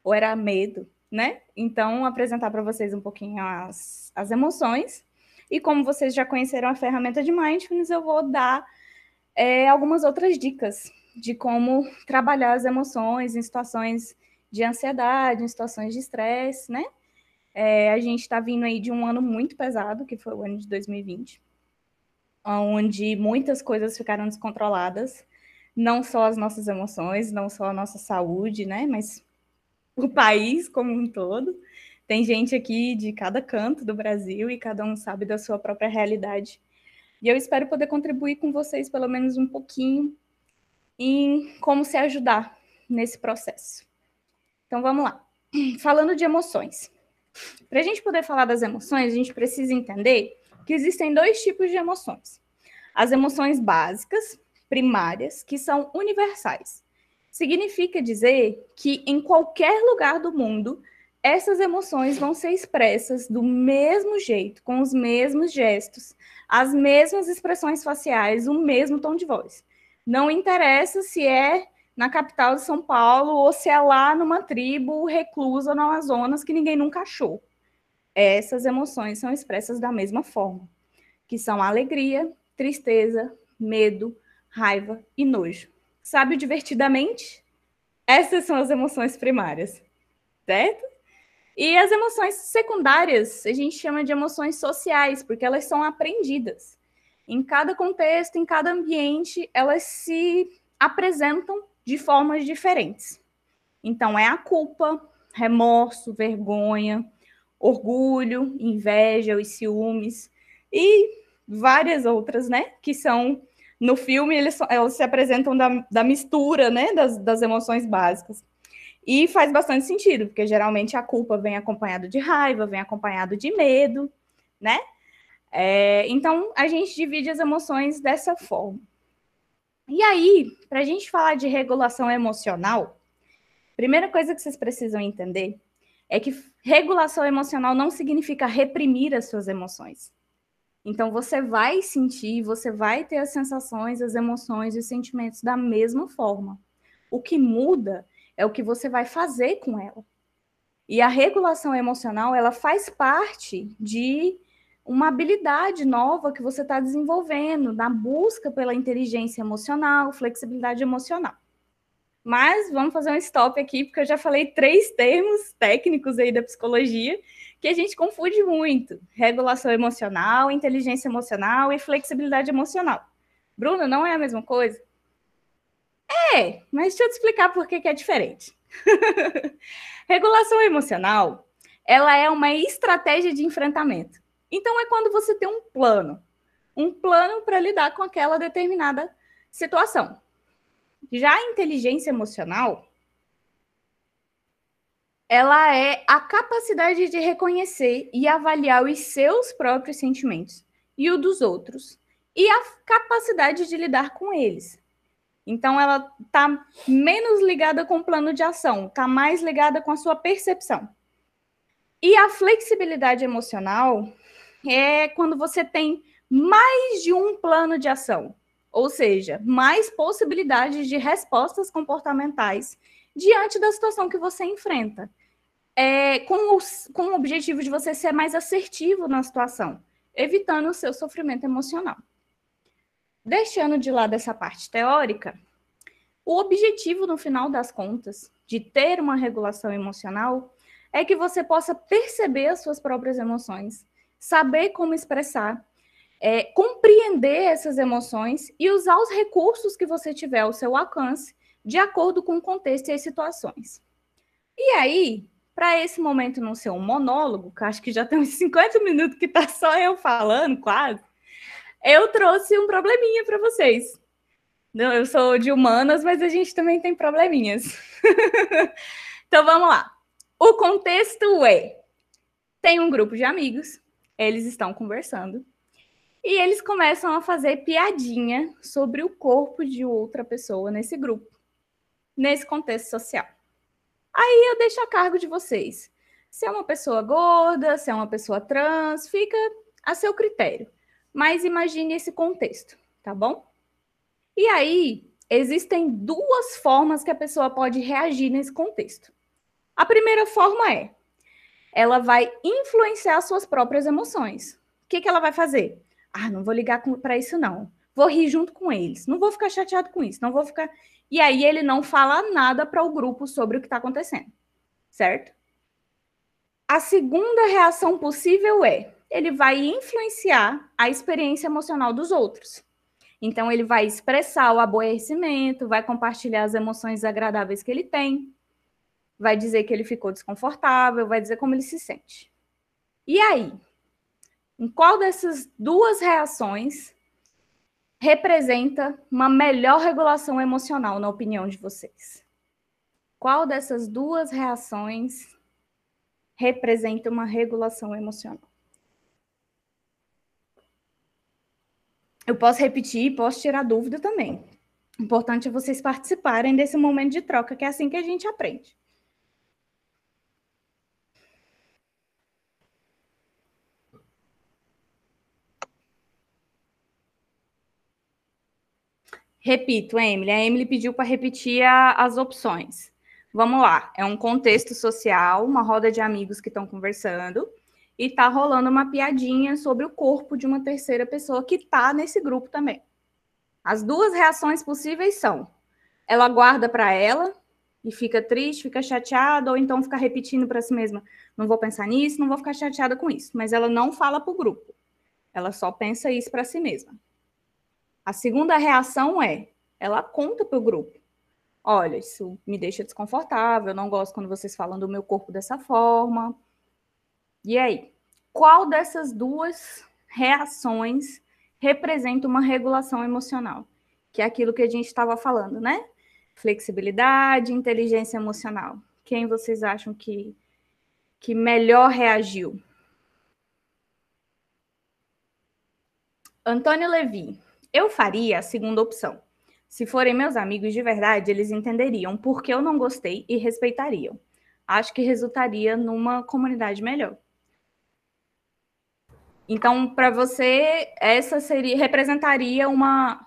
[0.05, 1.41] Ou era medo, né?
[1.57, 5.05] Então, apresentar para vocês um pouquinho as, as emoções.
[5.51, 8.65] E como vocês já conheceram a ferramenta de Mindfulness, eu vou dar
[9.35, 14.17] é, algumas outras dicas de como trabalhar as emoções em situações
[14.53, 16.85] de ansiedade, em situações de estresse, né?
[17.59, 20.59] É, a gente está vindo aí de um ano muito pesado, que foi o ano
[20.59, 21.41] de 2020,
[22.45, 25.25] onde muitas coisas ficaram descontroladas
[25.75, 29.25] não só as nossas emoções, não só a nossa saúde, né, mas
[29.97, 31.59] o país como um todo.
[32.07, 35.89] Tem gente aqui de cada canto do Brasil e cada um sabe da sua própria
[35.89, 36.61] realidade.
[37.23, 40.15] E eu espero poder contribuir com vocês pelo menos um pouquinho
[40.99, 42.55] em como se ajudar
[42.87, 43.83] nesse processo.
[44.67, 45.25] Então vamos lá.
[45.81, 46.95] Falando de emoções.
[47.68, 51.70] Para a gente poder falar das emoções, a gente precisa entender que existem dois tipos
[51.70, 52.41] de emoções:
[52.95, 56.84] as emoções básicas, primárias que são universais.
[57.30, 60.82] Significa dizer que em qualquer lugar do mundo,
[61.22, 66.14] essas emoções vão ser expressas do mesmo jeito, com os mesmos gestos,
[66.49, 69.64] as mesmas expressões faciais, o mesmo tom de voz.
[70.07, 71.66] Não interessa se é
[71.97, 76.53] na capital de São Paulo ou se é lá numa tribo reclusa no Amazonas que
[76.53, 77.43] ninguém nunca achou.
[78.15, 80.69] Essas emoções são expressas da mesma forma,
[81.27, 84.17] que são alegria, tristeza, medo,
[84.49, 85.69] raiva e nojo.
[86.03, 87.45] Sabe divertidamente?
[88.07, 89.83] Essas são as emoções primárias,
[90.45, 90.85] certo?
[91.57, 96.79] E as emoções secundárias a gente chama de emoções sociais, porque elas são aprendidas.
[97.27, 103.20] Em cada contexto, em cada ambiente, elas se apresentam de formas diferentes.
[103.82, 105.01] Então, é a culpa,
[105.32, 107.07] remorso, vergonha,
[107.61, 110.28] orgulho, inveja, os ciúmes
[110.72, 112.72] e várias outras, né?
[112.82, 113.41] Que são
[113.78, 114.59] no filme, eles,
[114.91, 118.43] se apresentam da, da mistura né, das, das emoções básicas.
[119.07, 123.55] E faz bastante sentido, porque geralmente a culpa vem acompanhado de raiva, vem acompanhado de
[123.55, 124.11] medo,
[124.61, 124.80] né?
[125.53, 128.80] É, então, a gente divide as emoções dessa forma.
[129.89, 133.01] E aí, para a gente falar de regulação emocional,
[133.76, 135.61] primeira coisa que vocês precisam entender
[136.09, 136.34] é que
[136.64, 140.12] regulação emocional não significa reprimir as suas emoções.
[140.84, 145.57] Então você vai sentir, você vai ter as sensações, as emoções e os sentimentos da
[145.57, 146.61] mesma forma.
[147.11, 148.07] O que muda
[148.37, 150.05] é o que você vai fazer com ela.
[150.89, 154.39] E a regulação emocional, ela faz parte de
[154.87, 161.34] uma habilidade nova que você está desenvolvendo na busca pela inteligência emocional, flexibilidade emocional.
[162.22, 166.43] Mas vamos fazer um stop aqui, porque eu já falei três termos técnicos aí da
[166.43, 167.18] psicologia
[167.61, 173.05] que a gente confunde muito: regulação emocional, inteligência emocional e flexibilidade emocional.
[173.57, 174.80] Bruna, não é a mesma coisa?
[176.34, 178.57] É, mas deixa eu te explicar por que, que é diferente.
[180.09, 181.49] regulação emocional,
[181.87, 184.26] ela é uma estratégia de enfrentamento.
[184.57, 186.19] Então é quando você tem um plano,
[186.75, 189.15] um plano para lidar com aquela determinada
[189.51, 190.19] situação.
[191.13, 192.89] Já a inteligência emocional
[195.29, 200.65] ela é a capacidade de reconhecer e avaliar os seus próprios sentimentos
[200.97, 202.01] e o dos outros,
[202.35, 204.81] e a capacidade de lidar com eles.
[205.45, 209.97] Então, ela está menos ligada com o plano de ação, está mais ligada com a
[209.97, 210.89] sua percepção.
[212.03, 214.09] E a flexibilidade emocional
[214.75, 218.35] é quando você tem mais de um plano de ação,
[218.73, 222.77] ou seja, mais possibilidades de respostas comportamentais
[223.14, 225.11] diante da situação que você enfrenta,
[225.75, 229.83] é, com, os, com o objetivo de você ser mais assertivo na situação,
[230.14, 231.97] evitando o seu sofrimento emocional.
[233.25, 235.39] Deixando de lado essa parte teórica,
[236.25, 240.55] o objetivo, no final das contas, de ter uma regulação emocional
[240.93, 243.87] é que você possa perceber as suas próprias emoções,
[244.19, 245.64] saber como expressar,
[246.21, 251.79] é, compreender essas emoções e usar os recursos que você tiver ao seu alcance de
[251.79, 253.83] acordo com o contexto e as situações.
[254.57, 258.29] E aí, para esse momento não ser um monólogo, que acho que já tem uns
[258.39, 261.03] 50 minutos que tá só eu falando, quase,
[261.85, 264.01] eu trouxe um probleminha para vocês.
[264.75, 267.79] Eu sou de humanas, mas a gente também tem probleminhas.
[269.27, 269.91] então vamos lá.
[270.39, 271.81] O contexto é:
[272.61, 273.81] tem um grupo de amigos,
[274.19, 275.45] eles estão conversando,
[276.25, 281.39] e eles começam a fazer piadinha sobre o corpo de outra pessoa nesse grupo,
[282.17, 283.27] nesse contexto social.
[284.12, 285.89] Aí eu deixo a cargo de vocês.
[286.29, 289.37] Se é uma pessoa gorda, se é uma pessoa trans, fica
[289.85, 290.69] a seu critério.
[291.12, 293.49] Mas imagine esse contexto, tá bom?
[294.37, 299.12] E aí, existem duas formas que a pessoa pode reagir nesse contexto.
[299.77, 300.96] A primeira forma é:
[301.77, 304.55] ela vai influenciar suas próprias emoções.
[304.55, 305.79] O que, que ela vai fazer?
[306.11, 307.70] Ah, não vou ligar para isso, não.
[307.95, 309.07] Vou rir junto com eles.
[309.07, 310.18] Não vou ficar chateado com isso.
[310.22, 310.70] Não vou ficar.
[311.11, 314.33] E aí ele não fala nada para o grupo sobre o que está acontecendo,
[314.91, 315.35] certo?
[316.66, 322.64] A segunda reação possível é ele vai influenciar a experiência emocional dos outros.
[323.20, 328.35] Então, ele vai expressar o aborrecimento, vai compartilhar as emoções agradáveis que ele tem,
[329.19, 332.33] vai dizer que ele ficou desconfortável, vai dizer como ele se sente.
[333.07, 333.53] E aí?
[334.59, 336.95] Em qual dessas duas reações
[337.99, 342.25] representa uma melhor regulação emocional, na opinião de vocês?
[343.19, 345.35] Qual dessas duas reações
[346.35, 348.51] representa uma regulação emocional?
[352.27, 354.45] Eu posso repetir, posso tirar dúvida também.
[354.99, 358.27] O importante é vocês participarem desse momento de troca, que é assim que a gente
[358.27, 358.77] aprende.
[369.47, 370.33] Repito, Emily.
[370.33, 372.91] A Emily pediu para repetir a, as opções.
[373.33, 373.93] Vamos lá.
[373.97, 377.49] É um contexto social, uma roda de amigos que estão conversando
[377.97, 382.21] e tá rolando uma piadinha sobre o corpo de uma terceira pessoa que tá nesse
[382.21, 382.83] grupo também.
[383.63, 385.47] As duas reações possíveis são:
[386.09, 387.33] ela guarda para ela
[387.85, 391.05] e fica triste, fica chateada, ou então fica repetindo para si mesma:
[391.37, 393.31] não vou pensar nisso, não vou ficar chateada com isso.
[393.33, 394.75] Mas ela não fala para o grupo.
[395.33, 396.99] Ela só pensa isso para si mesma.
[398.07, 399.49] A segunda reação é:
[399.81, 400.97] ela conta para o grupo.
[401.65, 405.59] Olha, isso me deixa desconfortável, eu não gosto quando vocês falam do meu corpo dessa
[405.59, 406.33] forma.
[407.45, 407.93] E aí,
[408.33, 411.21] qual dessas duas reações
[411.59, 413.67] representa uma regulação emocional?
[414.13, 415.85] Que é aquilo que a gente estava falando, né?
[416.37, 418.79] Flexibilidade, inteligência emocional.
[419.05, 420.37] Quem vocês acham que,
[421.19, 422.63] que melhor reagiu?
[426.45, 427.37] Antônio Levi,
[427.77, 429.20] eu faria a segunda opção.
[429.68, 434.18] Se forem meus amigos de verdade, eles entenderiam por que eu não gostei e respeitariam.
[434.66, 437.16] Acho que resultaria numa comunidade melhor.
[439.49, 443.27] Então, para você, essa seria representaria uma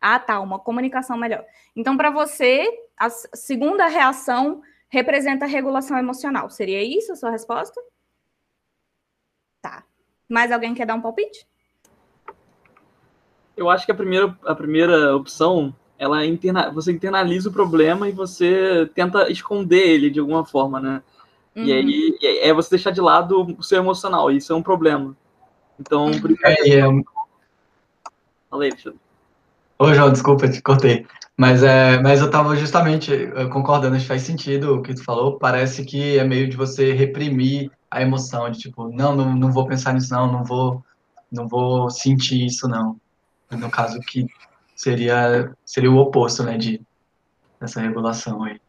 [0.00, 1.44] ah, tá, uma comunicação melhor.
[1.76, 2.66] Então, para você,
[2.96, 6.50] a segunda reação representa regulação emocional.
[6.50, 7.80] Seria isso a sua resposta?
[9.60, 9.84] Tá.
[10.28, 11.46] Mais alguém quer dar um palpite?
[13.56, 18.12] Eu acho que a primeira, a primeira opção, ela interna, você internaliza o problema e
[18.12, 21.02] você tenta esconder ele de alguma forma, né?
[21.54, 21.64] Uhum.
[21.64, 25.14] E aí é você deixar de lado o seu emocional, isso é um problema.
[25.78, 26.82] Então, por isso é, é...
[28.50, 29.00] Falei, Alexandre.
[29.78, 31.06] Ô, João, desculpa, te cortei.
[31.36, 33.10] Mas, é, mas eu estava justamente
[33.50, 35.38] concordando, acho que faz sentido o que tu falou.
[35.38, 39.66] Parece que é meio de você reprimir a emoção, de tipo, não, não, não vou
[39.66, 40.84] pensar nisso, não, não vou,
[41.30, 42.96] não vou sentir isso, não
[43.56, 44.26] no caso que
[44.74, 46.80] seria seria o oposto, né, de
[47.60, 48.60] dessa regulação aí.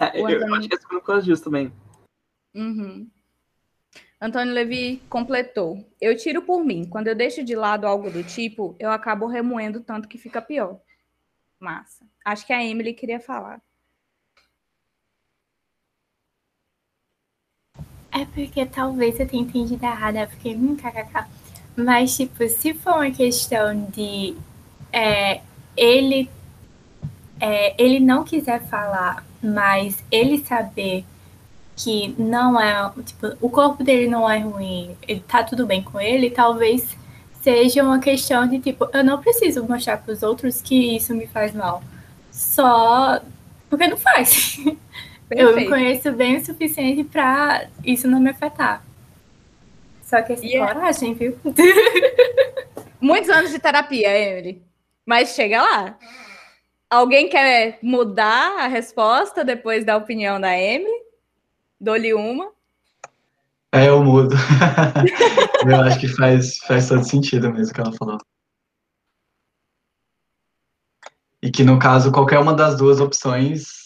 [0.00, 1.72] É, eu, eu acho que é por causa disso também.
[2.54, 3.08] Uhum.
[4.20, 5.84] Antônio Levi completou.
[6.00, 6.84] Eu tiro por mim.
[6.84, 10.80] Quando eu deixo de lado algo do tipo, eu acabo remoendo tanto que fica pior.
[11.58, 12.06] Massa.
[12.24, 13.60] Acho que a Emily queria falar.
[18.12, 20.76] É porque talvez você tenha entendido errado, é porque, hum.
[21.74, 24.36] Mas, tipo, se for uma questão de
[24.92, 25.40] é,
[25.76, 26.28] ele,
[27.40, 31.04] é, ele não quiser falar, mas ele saber
[31.74, 35.98] que não é, tipo, o corpo dele não é ruim, ele tá tudo bem com
[35.98, 36.96] ele, talvez
[37.40, 41.26] seja uma questão de, tipo, eu não preciso mostrar para os outros que isso me
[41.26, 41.82] faz mal.
[42.30, 43.20] Só
[43.68, 44.58] porque não faz.
[45.36, 48.84] Eu me conheço bem o suficiente para isso não me afetar.
[50.02, 50.70] Só que essa yeah.
[50.70, 51.38] É coragem, viu?
[53.00, 54.62] Muitos anos de terapia, Emily.
[55.06, 55.98] Mas chega lá.
[56.90, 61.02] Alguém quer mudar a resposta depois da opinião da Emily?
[61.80, 62.50] Dou-lhe uma.
[63.72, 64.36] É, eu mudo.
[65.66, 68.18] eu acho que faz, faz todo sentido mesmo o que ela falou.
[71.42, 73.81] E que, no caso, qualquer uma das duas opções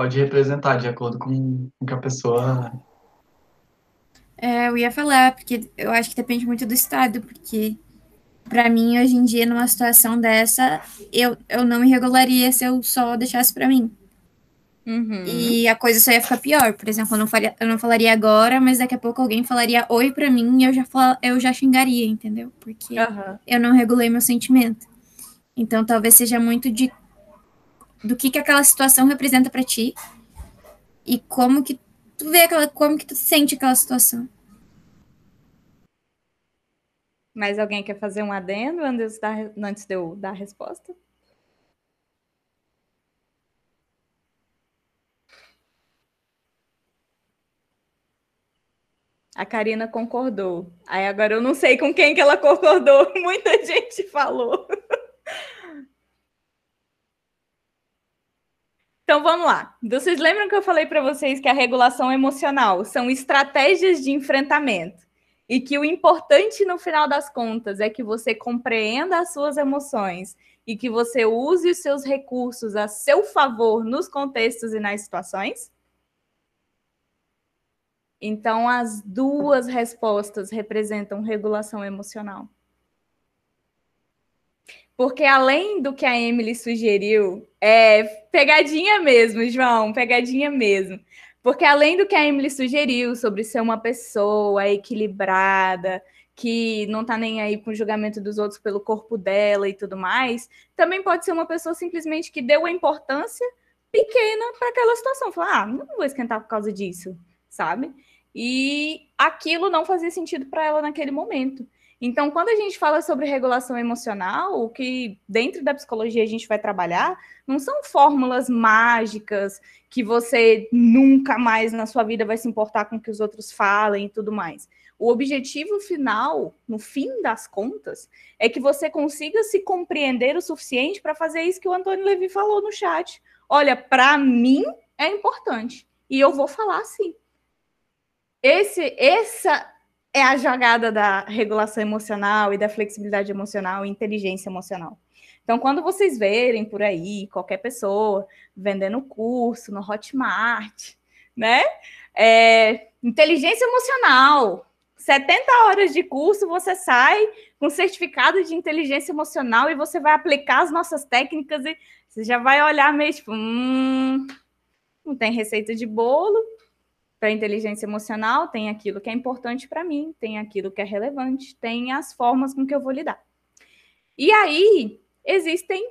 [0.00, 2.72] pode representar, de acordo com o que a pessoa.
[4.38, 7.76] É, eu ia falar, porque eu acho que depende muito do estado, porque
[8.48, 10.80] para mim, hoje em dia, numa situação dessa,
[11.12, 13.90] eu, eu não me regularia se eu só deixasse para mim.
[14.86, 15.22] Uhum.
[15.26, 16.72] E a coisa só ia ficar pior.
[16.72, 19.84] Por exemplo, eu não, faria, eu não falaria agora, mas daqui a pouco alguém falaria
[19.90, 22.50] oi para mim e eu já, fal, eu já xingaria, entendeu?
[22.58, 23.38] Porque Uhum.
[23.46, 24.86] eu não regulei meu sentimento.
[25.54, 26.90] Então, talvez seja muito de
[28.02, 29.94] do que, que aquela situação representa para ti
[31.06, 31.78] e como que
[32.16, 34.28] tu vê aquela, como que tu sente aquela situação.
[37.34, 40.94] Mais alguém quer fazer um adendo antes, da, antes de eu dar a resposta?
[49.34, 50.72] A Karina concordou.
[50.86, 53.12] Aí agora eu não sei com quem que ela concordou.
[53.22, 54.66] Muita gente falou.
[59.10, 59.76] Então vamos lá.
[59.82, 65.04] Vocês lembram que eu falei para vocês que a regulação emocional são estratégias de enfrentamento
[65.48, 70.36] e que o importante no final das contas é que você compreenda as suas emoções
[70.64, 75.72] e que você use os seus recursos a seu favor nos contextos e nas situações?
[78.20, 82.48] Então, as duas respostas representam regulação emocional.
[85.00, 91.00] Porque além do que a Emily sugeriu, é pegadinha mesmo, João, pegadinha mesmo.
[91.42, 96.02] Porque além do que a Emily sugeriu sobre ser uma pessoa equilibrada,
[96.36, 99.96] que não tá nem aí com o julgamento dos outros pelo corpo dela e tudo
[99.96, 103.46] mais, também pode ser uma pessoa simplesmente que deu a importância
[103.90, 105.32] pequena para aquela situação.
[105.32, 107.16] Falar, ah, não vou esquentar por causa disso,
[107.48, 107.90] sabe?
[108.34, 111.66] E aquilo não fazia sentido para ela naquele momento.
[112.00, 116.48] Então, quando a gente fala sobre regulação emocional, o que dentro da psicologia a gente
[116.48, 122.48] vai trabalhar não são fórmulas mágicas que você nunca mais na sua vida vai se
[122.48, 124.66] importar com o que os outros falem e tudo mais.
[124.98, 131.02] O objetivo final, no fim das contas, é que você consiga se compreender o suficiente
[131.02, 133.20] para fazer isso que o Antônio Levi falou no chat.
[133.48, 134.64] Olha, para mim
[134.96, 137.14] é importante e eu vou falar sim.
[138.42, 139.70] Esse, essa
[140.12, 144.98] é a jogada da regulação emocional e da flexibilidade emocional e inteligência emocional.
[145.42, 150.94] Então, quando vocês verem por aí qualquer pessoa vendendo curso no Hotmart,
[151.36, 151.62] né?
[152.14, 157.26] É, inteligência emocional, 70 horas de curso, você sai
[157.58, 161.76] com certificado de inteligência emocional e você vai aplicar as nossas técnicas e
[162.08, 164.26] você já vai olhar meio tipo, hum,
[165.04, 166.38] não tem receita de bolo,
[167.20, 171.54] para inteligência emocional, tem aquilo que é importante para mim, tem aquilo que é relevante,
[171.54, 173.22] tem as formas com que eu vou lidar.
[174.16, 175.86] E aí, existem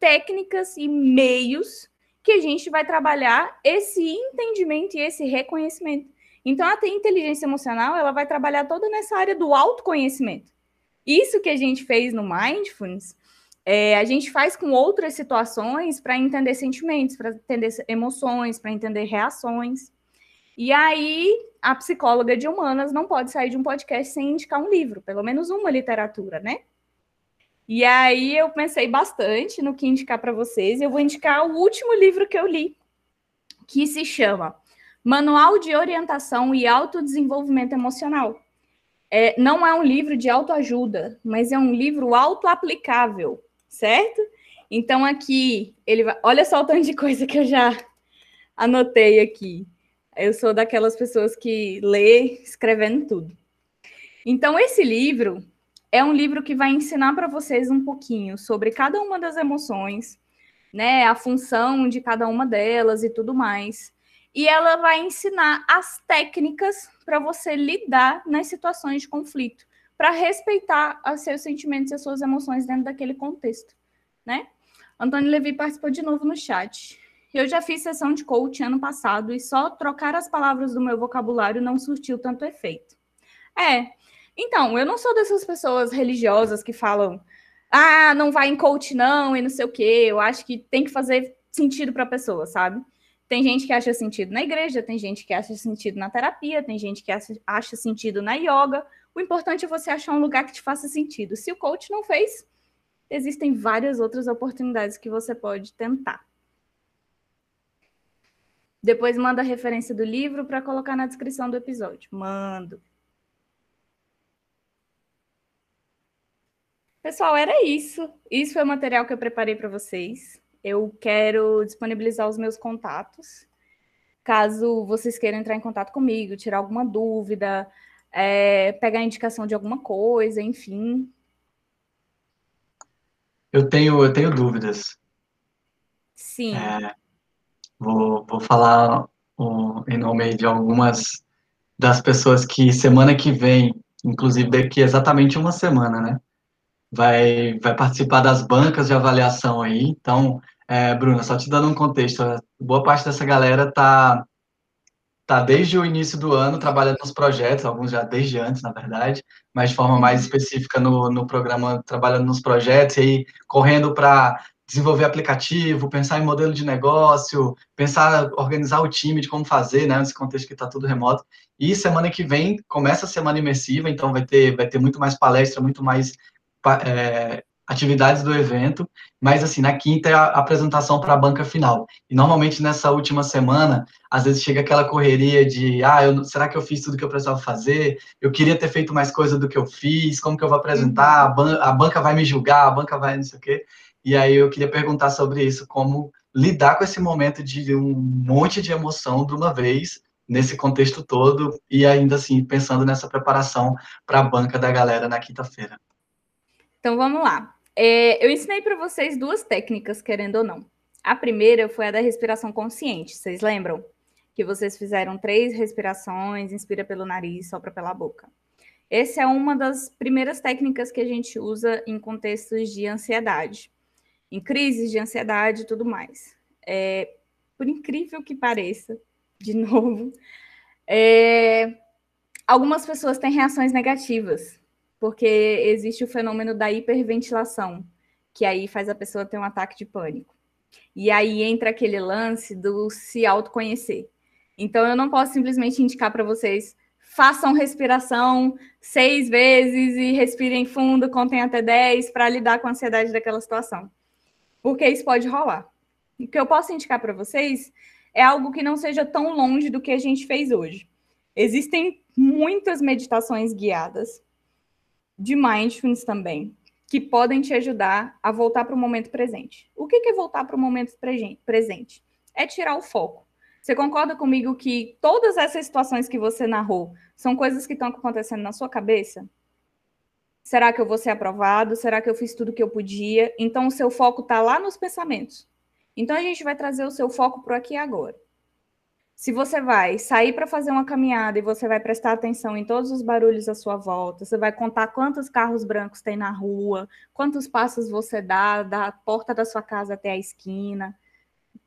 [0.00, 1.88] técnicas e meios
[2.22, 6.10] que a gente vai trabalhar esse entendimento e esse reconhecimento.
[6.44, 10.52] Então, a inteligência emocional, ela vai trabalhar toda nessa área do autoconhecimento.
[11.06, 13.16] Isso que a gente fez no Mindfulness,
[13.64, 19.04] é, a gente faz com outras situações para entender sentimentos, para entender emoções, para entender
[19.04, 19.91] reações.
[20.56, 21.30] E aí,
[21.60, 25.22] a psicóloga de humanas não pode sair de um podcast sem indicar um livro, pelo
[25.22, 26.60] menos uma literatura, né?
[27.68, 30.80] E aí eu pensei bastante no que indicar para vocês.
[30.80, 32.76] Eu vou indicar o último livro que eu li,
[33.66, 34.54] que se chama
[35.02, 38.40] Manual de Orientação e Autodesenvolvimento Emocional.
[39.10, 44.20] É, não é um livro de autoajuda, mas é um livro autoaplicável, certo?
[44.70, 46.18] Então aqui ele vai.
[46.22, 47.76] Olha só o tanto de coisa que eu já
[48.56, 49.66] anotei aqui.
[50.16, 53.36] Eu sou daquelas pessoas que lê escrevendo tudo.
[54.26, 55.42] Então, esse livro
[55.90, 60.18] é um livro que vai ensinar para vocês um pouquinho sobre cada uma das emoções,
[60.72, 61.04] né?
[61.06, 63.92] A função de cada uma delas e tudo mais.
[64.34, 71.00] E ela vai ensinar as técnicas para você lidar nas situações de conflito, para respeitar
[71.06, 73.74] os seus sentimentos e as suas emoções dentro daquele contexto,
[74.24, 74.46] né?
[74.98, 77.01] Antônio Levi participou de novo no chat.
[77.32, 80.98] Eu já fiz sessão de coach ano passado e só trocar as palavras do meu
[80.98, 82.94] vocabulário não surtiu tanto efeito.
[83.58, 83.86] É.
[84.36, 87.22] Então, eu não sou dessas pessoas religiosas que falam,
[87.70, 90.04] ah, não vai em coach não e não sei o quê.
[90.06, 92.82] Eu acho que tem que fazer sentido para a pessoa, sabe?
[93.28, 96.78] Tem gente que acha sentido na igreja, tem gente que acha sentido na terapia, tem
[96.78, 98.84] gente que acha, acha sentido na yoga.
[99.14, 101.34] O importante é você achar um lugar que te faça sentido.
[101.34, 102.46] Se o coach não fez,
[103.08, 106.20] existem várias outras oportunidades que você pode tentar.
[108.82, 112.08] Depois manda a referência do livro para colocar na descrição do episódio.
[112.10, 112.82] Mando.
[117.02, 118.12] Pessoal, era isso.
[118.30, 120.40] Isso foi o material que eu preparei para vocês.
[120.64, 123.46] Eu quero disponibilizar os meus contatos.
[124.24, 127.70] Caso vocês queiram entrar em contato comigo, tirar alguma dúvida,
[128.12, 131.12] é, pegar indicação de alguma coisa, enfim.
[133.52, 134.96] Eu tenho, eu tenho dúvidas.
[136.14, 136.54] Sim.
[136.56, 136.94] É,
[137.82, 139.06] vou, vou falar
[139.36, 141.22] o, em nome de algumas
[141.78, 143.74] das pessoas que semana que vem,
[144.04, 146.20] inclusive daqui exatamente uma semana, né?
[146.90, 149.84] Vai, vai participar das bancas de avaliação aí.
[149.84, 152.22] Então, é, Bruna, só te dando um contexto,
[152.60, 154.24] boa parte dessa galera tá
[155.26, 159.24] tá desde o início do ano trabalhando nos projetos, alguns já desde antes, na verdade,
[159.54, 164.38] mas de forma mais específica no, no programa, trabalhando nos projetos e aí correndo para
[164.72, 169.98] desenvolver aplicativo, pensar em modelo de negócio, pensar, organizar o time de como fazer, né,
[169.98, 171.22] nesse contexto que está tudo remoto.
[171.60, 175.18] E semana que vem começa a semana imersiva, então vai ter, vai ter muito mais
[175.18, 176.14] palestra, muito mais
[176.86, 178.88] é, atividades do evento,
[179.20, 181.86] mas assim, na quinta é a apresentação para a banca final.
[182.08, 186.56] E normalmente nessa última semana, às vezes chega aquela correria de, ah, eu, será que
[186.56, 187.98] eu fiz tudo que eu precisava fazer?
[188.22, 191.24] Eu queria ter feito mais coisa do que eu fiz, como que eu vou apresentar?
[191.24, 193.66] A, ban a banca vai me julgar, a banca vai não sei o quê.
[194.04, 198.60] E aí eu queria perguntar sobre isso, como lidar com esse momento de um monte
[198.60, 203.74] de emoção de uma vez, nesse contexto todo, e ainda assim pensando nessa preparação
[204.06, 205.78] para a banca da galera na quinta-feira.
[206.80, 207.54] Então vamos lá.
[207.76, 210.64] É, eu ensinei para vocês duas técnicas, querendo ou não.
[211.02, 213.84] A primeira foi a da respiração consciente, vocês lembram?
[214.34, 218.28] Que vocês fizeram três respirações, inspira pelo nariz, sopra pela boca.
[218.88, 223.70] Essa é uma das primeiras técnicas que a gente usa em contextos de ansiedade,
[224.32, 226.34] em crises de ansiedade e tudo mais.
[226.66, 227.16] É,
[227.56, 228.98] por incrível que pareça,
[229.38, 230.12] de novo,
[230.86, 231.74] é,
[232.46, 234.60] algumas pessoas têm reações negativas
[234.98, 237.84] porque existe o fenômeno da hiperventilação,
[238.32, 240.32] que aí faz a pessoa ter um ataque de pânico.
[240.94, 244.08] E aí entra aquele lance do se autoconhecer.
[244.56, 251.10] Então eu não posso simplesmente indicar para vocês façam respiração seis vezes e respirem fundo,
[251.10, 253.90] contem até dez para lidar com a ansiedade daquela situação.
[254.62, 255.68] Porque isso pode rolar.
[256.18, 257.72] O que eu posso indicar para vocês
[258.14, 260.88] é algo que não seja tão longe do que a gente fez hoje.
[261.34, 264.22] Existem muitas meditações guiadas
[265.18, 266.56] de mindfulness também,
[266.86, 269.70] que podem te ajudar a voltar para o momento presente.
[269.74, 272.04] O que é voltar para o momento presente?
[272.34, 273.26] É tirar o foco.
[273.62, 278.42] Você concorda comigo que todas essas situações que você narrou são coisas que estão acontecendo
[278.42, 279.28] na sua cabeça?
[280.42, 281.76] Será que eu vou ser aprovado?
[281.76, 283.32] Será que eu fiz tudo que eu podia?
[283.38, 285.48] Então, o seu foco está lá nos pensamentos.
[285.96, 288.16] Então, a gente vai trazer o seu foco para aqui e agora.
[289.22, 292.90] Se você vai sair para fazer uma caminhada e você vai prestar atenção em todos
[292.90, 297.46] os barulhos à sua volta, você vai contar quantos carros brancos tem na rua, quantos
[297.46, 300.98] passos você dá da porta da sua casa até a esquina.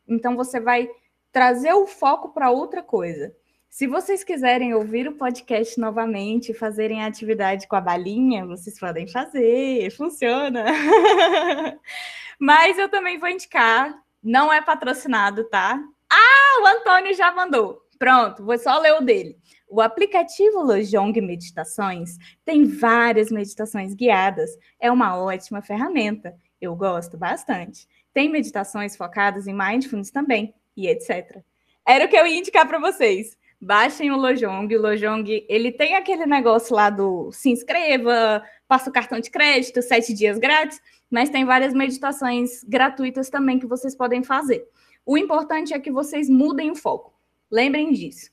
[0.05, 0.89] Então você vai
[1.31, 3.33] trazer o foco para outra coisa.
[3.75, 9.05] Se vocês quiserem ouvir o podcast novamente, fazerem a atividade com a balinha, vocês podem
[9.05, 10.63] fazer, funciona.
[12.39, 15.77] Mas eu também vou indicar, não é patrocinado, tá?
[16.09, 17.81] Ah, o Antônio já mandou.
[17.99, 19.37] Pronto, vou só ler o dele.
[19.67, 24.51] O aplicativo Lojong Meditações tem várias meditações guiadas.
[24.79, 26.33] É uma ótima ferramenta.
[26.61, 27.89] Eu gosto bastante.
[28.13, 31.43] Tem meditações focadas em mindfulness também, e etc.
[31.85, 33.37] Era o que eu ia indicar para vocês.
[33.59, 34.75] Baixem o Lojong.
[34.75, 39.81] O Lojong, ele tem aquele negócio lá do se inscreva, passa o cartão de crédito,
[39.81, 44.67] sete dias grátis, mas tem várias meditações gratuitas também que vocês podem fazer.
[45.05, 47.13] O importante é que vocês mudem o foco.
[47.49, 48.31] Lembrem disso.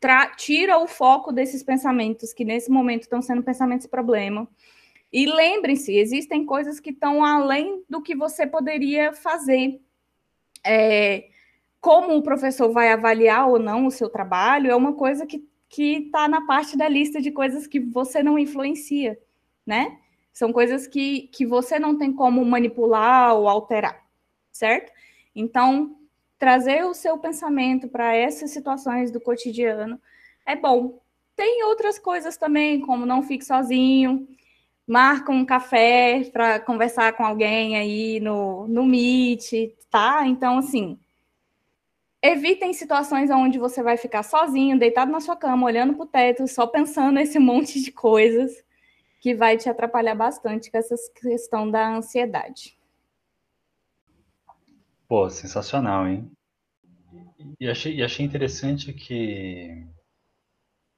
[0.00, 4.48] Tra tira o foco desses pensamentos que nesse momento estão sendo pensamentos problema.
[5.12, 9.80] E lembrem-se, existem coisas que estão além do que você poderia fazer.
[10.64, 11.28] É,
[11.80, 16.26] como o professor vai avaliar ou não o seu trabalho é uma coisa que está
[16.28, 19.18] na parte da lista de coisas que você não influencia,
[19.66, 19.98] né?
[20.32, 24.04] São coisas que, que você não tem como manipular ou alterar,
[24.50, 24.92] certo?
[25.34, 25.96] Então,
[26.38, 30.00] trazer o seu pensamento para essas situações do cotidiano
[30.46, 31.00] é bom.
[31.36, 34.26] Tem outras coisas também, como não fique sozinho,
[34.86, 39.52] marca um café para conversar com alguém aí no, no Meet,
[39.90, 40.26] tá?
[40.26, 40.98] Então, assim,
[42.28, 46.46] evitem situações onde você vai ficar sozinho, deitado na sua cama, olhando para o teto,
[46.46, 48.64] só pensando nesse monte de coisas.
[49.20, 52.78] que vai te atrapalhar bastante com essa questão da ansiedade.
[55.08, 56.30] Pô, sensacional, hein?
[57.58, 59.84] E achei, e achei interessante que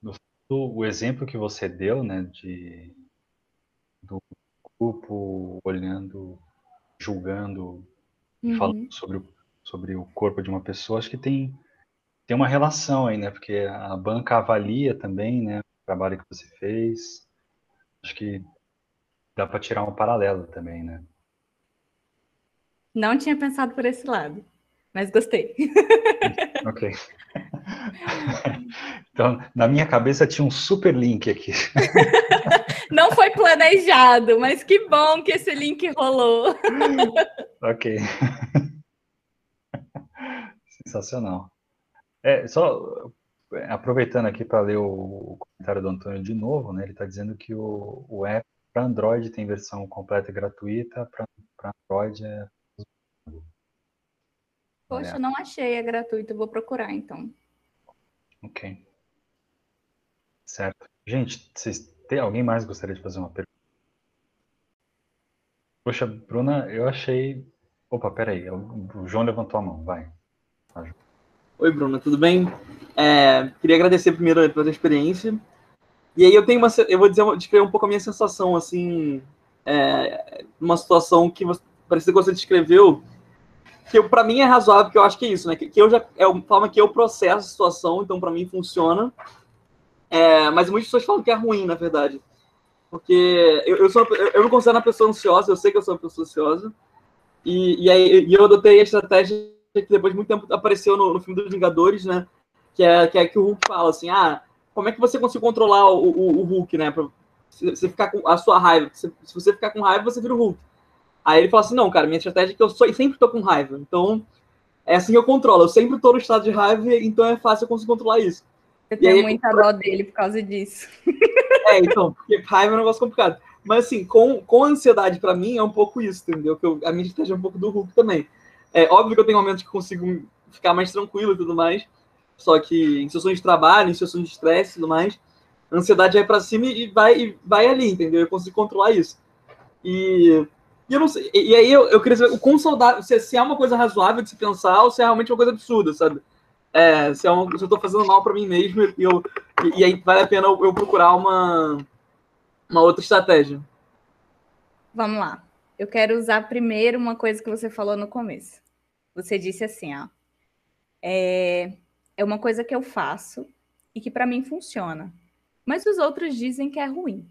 [0.03, 0.13] no,
[0.51, 2.95] o exemplo que você deu, né, de
[4.03, 4.21] do
[4.79, 6.39] grupo olhando,
[6.99, 7.87] julgando,
[8.43, 8.57] uhum.
[8.57, 9.29] falando sobre o,
[9.71, 11.55] sobre o corpo de uma pessoa, acho que tem
[12.27, 13.31] tem uma relação aí, né?
[13.31, 17.27] Porque a banca avalia também, né, o trabalho que você fez.
[18.05, 18.41] Acho que
[19.37, 21.03] dá para tirar um paralelo também, né?
[22.95, 24.45] Não tinha pensado por esse lado,
[24.95, 25.55] mas gostei.
[26.67, 26.93] ok.
[29.13, 31.53] Então, na minha cabeça tinha um super link aqui.
[32.91, 36.57] Não foi planejado, mas que bom que esse link rolou.
[37.63, 37.99] ok.
[40.87, 41.51] Sensacional.
[42.23, 43.11] É, só
[43.69, 46.85] aproveitando aqui para ler o comentário do Antônio de novo, né?
[46.85, 51.27] Ele está dizendo que o, o app para Android tem versão completa e gratuita, para
[51.91, 52.49] Android é.
[54.89, 57.33] Poxa, não achei, é gratuito, vou procurar então.
[58.43, 58.85] Ok.
[60.45, 60.89] Certo.
[61.07, 61.79] Gente, vocês
[62.09, 63.51] tem alguém mais gostaria de fazer uma pergunta?
[65.85, 67.47] Poxa, Bruna, eu achei.
[67.89, 70.13] Opa, peraí, o João levantou a mão, vai.
[71.59, 72.53] Oi, Bruna, tudo bem?
[72.97, 75.35] É, queria agradecer primeiro pela experiência.
[76.17, 79.23] E aí eu tenho uma, eu vou dizer, descrever um pouco a minha sensação, assim,
[79.65, 83.03] é, uma situação que você, que você descreveu,
[83.91, 85.57] que para mim é razoável, que eu acho que é isso, né?
[85.57, 88.47] Que, que eu já é uma forma que eu processo a situação, então para mim
[88.47, 89.13] funciona.
[90.09, 92.21] É, mas muitas pessoas falam que é ruim, na verdade.
[92.91, 95.95] Porque eu, eu, sou, eu não considero uma pessoa ansiosa, eu sei que eu sou
[95.95, 96.73] uma pessoa ansiosa.
[97.45, 99.37] E, e aí e eu adotei a estratégia
[99.75, 102.27] que depois de muito tempo apareceu no, no filme dos Vingadores, né?
[102.75, 104.43] Que é, que é que o Hulk fala assim: ah,
[104.75, 106.91] como é que você consegue controlar o, o, o Hulk, né?
[106.91, 107.09] Pra
[107.51, 108.91] você ficar com a sua raiva.
[108.93, 110.59] Se, se, você ficar com raiva, você vira o Hulk.
[111.25, 113.41] Aí ele fala assim: não, cara, minha estratégia é que eu sou, sempre tô com
[113.41, 113.79] raiva.
[113.81, 114.27] Então,
[114.85, 115.65] é assim que eu controlo.
[115.65, 118.45] Eu sempre tô no estado de raiva, então é fácil eu conseguir controlar isso.
[118.91, 120.89] Eu tenho aí, muita dó dele por causa disso.
[121.67, 123.41] É, então, porque raiva é um negócio complicado.
[123.63, 126.57] Mas assim, com, com ansiedade, para mim, é um pouco isso, entendeu?
[126.57, 128.27] Que eu, a minha estratégia é um pouco do Hulk também.
[128.73, 131.85] É óbvio que eu tenho momentos que consigo ficar mais tranquilo e tudo mais.
[132.37, 135.19] Só que em situações de trabalho, em situações de estresse e tudo mais,
[135.71, 138.21] a ansiedade vai para cima e vai, e vai ali, entendeu?
[138.21, 139.19] Eu consigo controlar isso.
[139.85, 140.47] E,
[140.89, 141.31] e eu não sei.
[141.35, 144.23] E, aí eu, eu queria saber o quão saudável, se, se é uma coisa razoável
[144.23, 146.23] de se pensar ou se é realmente uma coisa absurda, sabe?
[146.73, 149.23] é, se, é um, se eu estou fazendo mal para mim mesmo e, eu,
[149.65, 151.79] e, e, aí vale a pena eu, eu procurar uma,
[152.69, 153.61] uma outra estratégia.
[154.95, 155.43] Vamos lá.
[155.81, 158.61] Eu quero usar primeiro uma coisa que você falou no começo.
[159.15, 160.09] Você disse assim, ó,
[161.01, 161.73] é,
[162.19, 163.49] é uma coisa que eu faço
[163.95, 165.11] e que para mim funciona,
[165.65, 167.27] mas os outros dizem que é ruim.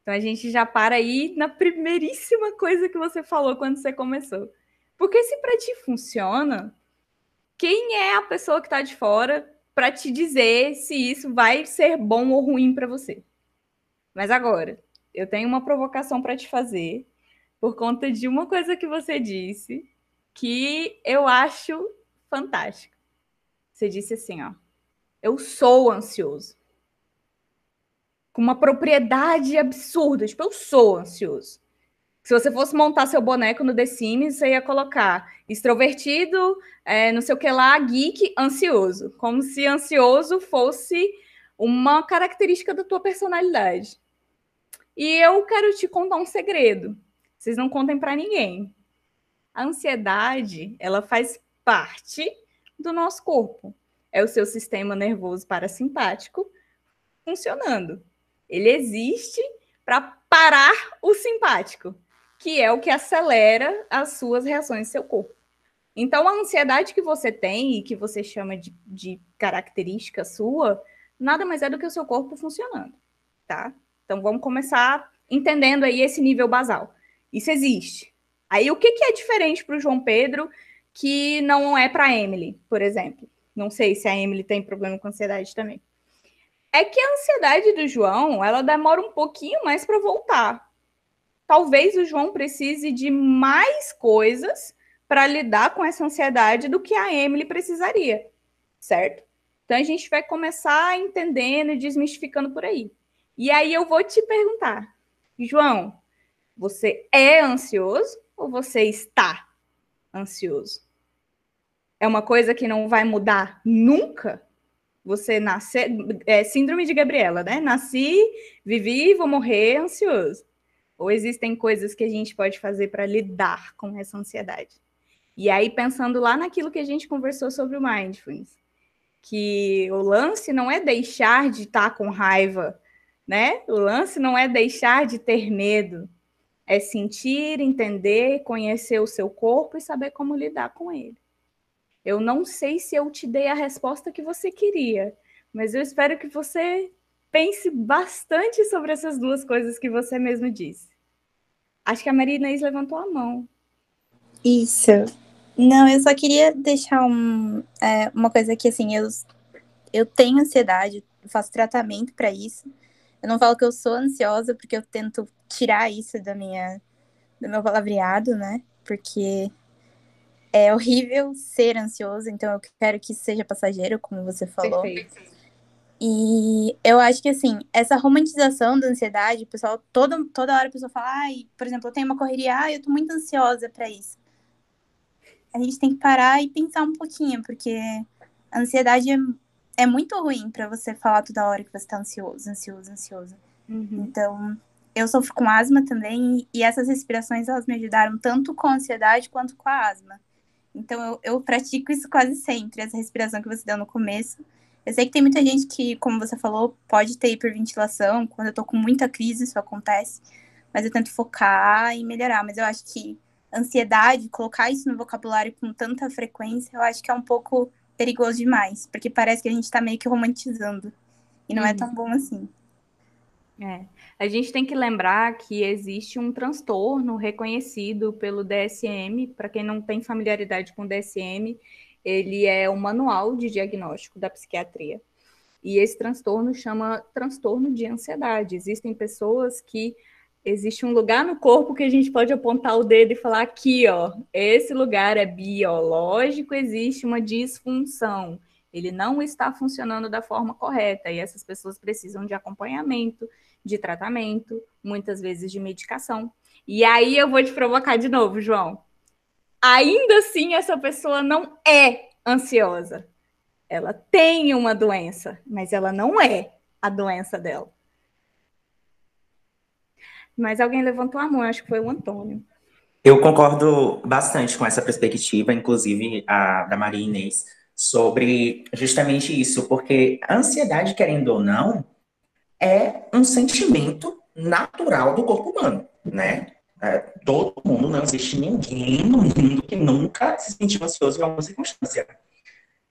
[0.00, 4.50] Então a gente já para aí na primeiríssima coisa que você falou quando você começou.
[4.96, 6.74] Porque se para ti funciona,
[7.58, 11.98] quem é a pessoa que está de fora para te dizer se isso vai ser
[11.98, 13.22] bom ou ruim para você.
[14.14, 14.82] Mas agora,
[15.14, 17.06] eu tenho uma provocação para te fazer
[17.60, 19.88] por conta de uma coisa que você disse
[20.34, 21.88] que eu acho
[22.28, 22.94] fantástico.
[23.72, 24.52] Você disse assim, ó:
[25.22, 26.56] "Eu sou ansioso".
[28.32, 31.60] Com uma propriedade absurda, tipo, eu sou ansioso.
[32.22, 37.20] Se você fosse montar seu boneco no The Sims, você ia colocar extrovertido, é, não
[37.20, 39.10] sei o que lá, geek, ansioso.
[39.18, 41.12] Como se ansioso fosse
[41.58, 44.00] uma característica da tua personalidade.
[44.96, 46.96] E eu quero te contar um segredo.
[47.38, 48.74] Vocês não contem para ninguém.
[49.54, 52.30] A ansiedade, ela faz parte
[52.78, 53.74] do nosso corpo.
[54.10, 56.50] É o seu sistema nervoso parasimpático
[57.24, 58.02] funcionando.
[58.48, 59.40] Ele existe
[59.84, 61.94] para parar o simpático
[62.42, 65.32] que é o que acelera as suas reações do seu corpo.
[65.94, 70.82] Então, a ansiedade que você tem e que você chama de, de característica sua,
[71.20, 72.92] nada mais é do que o seu corpo funcionando,
[73.46, 73.72] tá?
[74.12, 76.94] Então, vamos começar entendendo aí esse nível basal.
[77.32, 78.12] Isso existe.
[78.48, 80.48] Aí, o que, que é diferente para o João Pedro
[80.92, 83.26] que não é para a Emily, por exemplo?
[83.56, 85.80] Não sei se a Emily tem problema com ansiedade também.
[86.70, 90.72] É que a ansiedade do João, ela demora um pouquinho mais para voltar
[91.52, 94.74] talvez o João precise de mais coisas
[95.06, 98.26] para lidar com essa ansiedade do que a Emily precisaria,
[98.80, 99.22] certo?
[99.66, 102.90] Então a gente vai começar entendendo e desmistificando por aí.
[103.36, 104.94] E aí eu vou te perguntar,
[105.38, 105.98] João,
[106.56, 109.48] você é ansioso ou você está
[110.14, 110.80] ansioso?
[111.98, 114.42] É uma coisa que não vai mudar nunca?
[115.04, 115.90] você nascer.
[116.26, 117.60] É síndrome de Gabriela, né?
[117.60, 118.18] Nasci,
[118.64, 120.44] vivi, vou morrer ansioso.
[120.96, 124.80] Ou existem coisas que a gente pode fazer para lidar com essa ansiedade?
[125.36, 128.56] E aí, pensando lá naquilo que a gente conversou sobre o mindfulness,
[129.20, 132.78] que o lance não é deixar de estar tá com raiva,
[133.32, 133.62] né?
[133.66, 136.06] O lance não é deixar de ter medo,
[136.66, 141.16] é sentir, entender, conhecer o seu corpo e saber como lidar com ele.
[142.04, 145.16] Eu não sei se eu te dei a resposta que você queria,
[145.50, 146.92] mas eu espero que você
[147.30, 150.90] pense bastante sobre essas duas coisas que você mesmo disse.
[151.86, 153.48] Acho que a Maria Inês levantou a mão.
[154.44, 155.06] Isso.
[155.56, 159.08] Não, eu só queria deixar um, é, uma coisa que, assim, eu,
[159.90, 162.70] eu tenho ansiedade, faço tratamento para isso.
[163.22, 166.80] Eu não falo que eu sou ansiosa, porque eu tento tirar isso da minha,
[167.40, 168.62] do meu palavreado, né?
[168.84, 169.50] Porque
[170.52, 174.82] é horrível ser ansioso, então eu quero que isso seja passageiro, como você falou.
[174.82, 175.32] Perfeito.
[176.04, 180.72] E eu acho que, assim, essa romantização da ansiedade, o pessoal, toda, toda hora a
[180.72, 183.88] pessoa fala, ai, por exemplo, eu tenho uma correria, ai, eu tô muito ansiosa para
[183.88, 184.18] isso.
[185.54, 187.78] A gente tem que parar e pensar um pouquinho, porque
[188.50, 189.16] a ansiedade é,
[189.76, 193.36] é muito ruim para você falar toda hora que você tá ansioso, ansioso, ansioso.
[193.68, 194.04] Uhum.
[194.06, 194.56] Então,
[194.94, 199.30] eu sofro com asma também, e essas respirações, elas me ajudaram tanto com a ansiedade
[199.30, 200.20] quanto com a asma.
[200.74, 204.44] Então, eu, eu pratico isso quase sempre, essa respiração que você deu no começo.
[204.84, 208.26] Eu sei que tem muita gente que, como você falou, pode ter hiperventilação.
[208.26, 210.20] Quando eu tô com muita crise, isso acontece.
[210.74, 212.42] Mas eu tento focar e melhorar.
[212.42, 213.16] Mas eu acho que
[213.54, 217.70] ansiedade, colocar isso no vocabulário com tanta frequência, eu acho que é um pouco
[218.04, 218.88] perigoso demais.
[218.90, 220.92] Porque parece que a gente tá meio que romantizando.
[221.48, 221.68] E não uhum.
[221.68, 222.48] é tão bom assim.
[223.60, 223.84] É.
[224.18, 229.28] A gente tem que lembrar que existe um transtorno reconhecido pelo DSM.
[229.36, 231.56] Para quem não tem familiaridade com o DSM,
[232.04, 235.00] ele é o manual de diagnóstico da psiquiatria.
[235.62, 238.56] E esse transtorno chama transtorno de ansiedade.
[238.56, 239.94] Existem pessoas que
[240.44, 243.86] existe um lugar no corpo que a gente pode apontar o dedo e falar aqui,
[243.88, 248.40] ó, esse lugar é biológico, existe uma disfunção.
[248.72, 253.28] Ele não está funcionando da forma correta e essas pessoas precisam de acompanhamento,
[253.64, 256.32] de tratamento, muitas vezes de medicação.
[256.66, 258.82] E aí eu vou te provocar de novo, João
[259.62, 263.06] ainda assim essa pessoa não é ansiosa.
[263.68, 267.71] Ela tem uma doença, mas ela não é a doença dela.
[270.36, 272.42] Mas alguém levantou a mão, acho que foi o Antônio.
[273.04, 280.20] Eu concordo bastante com essa perspectiva, inclusive a da Maria Inês, sobre justamente isso, porque
[280.22, 281.84] a ansiedade, querendo ou não,
[282.60, 286.46] é um sentimento natural do corpo humano, né?
[286.80, 291.42] É, todo mundo, não existe ninguém no mundo que nunca se sentiu ansioso em alguma
[291.42, 292.06] circunstância.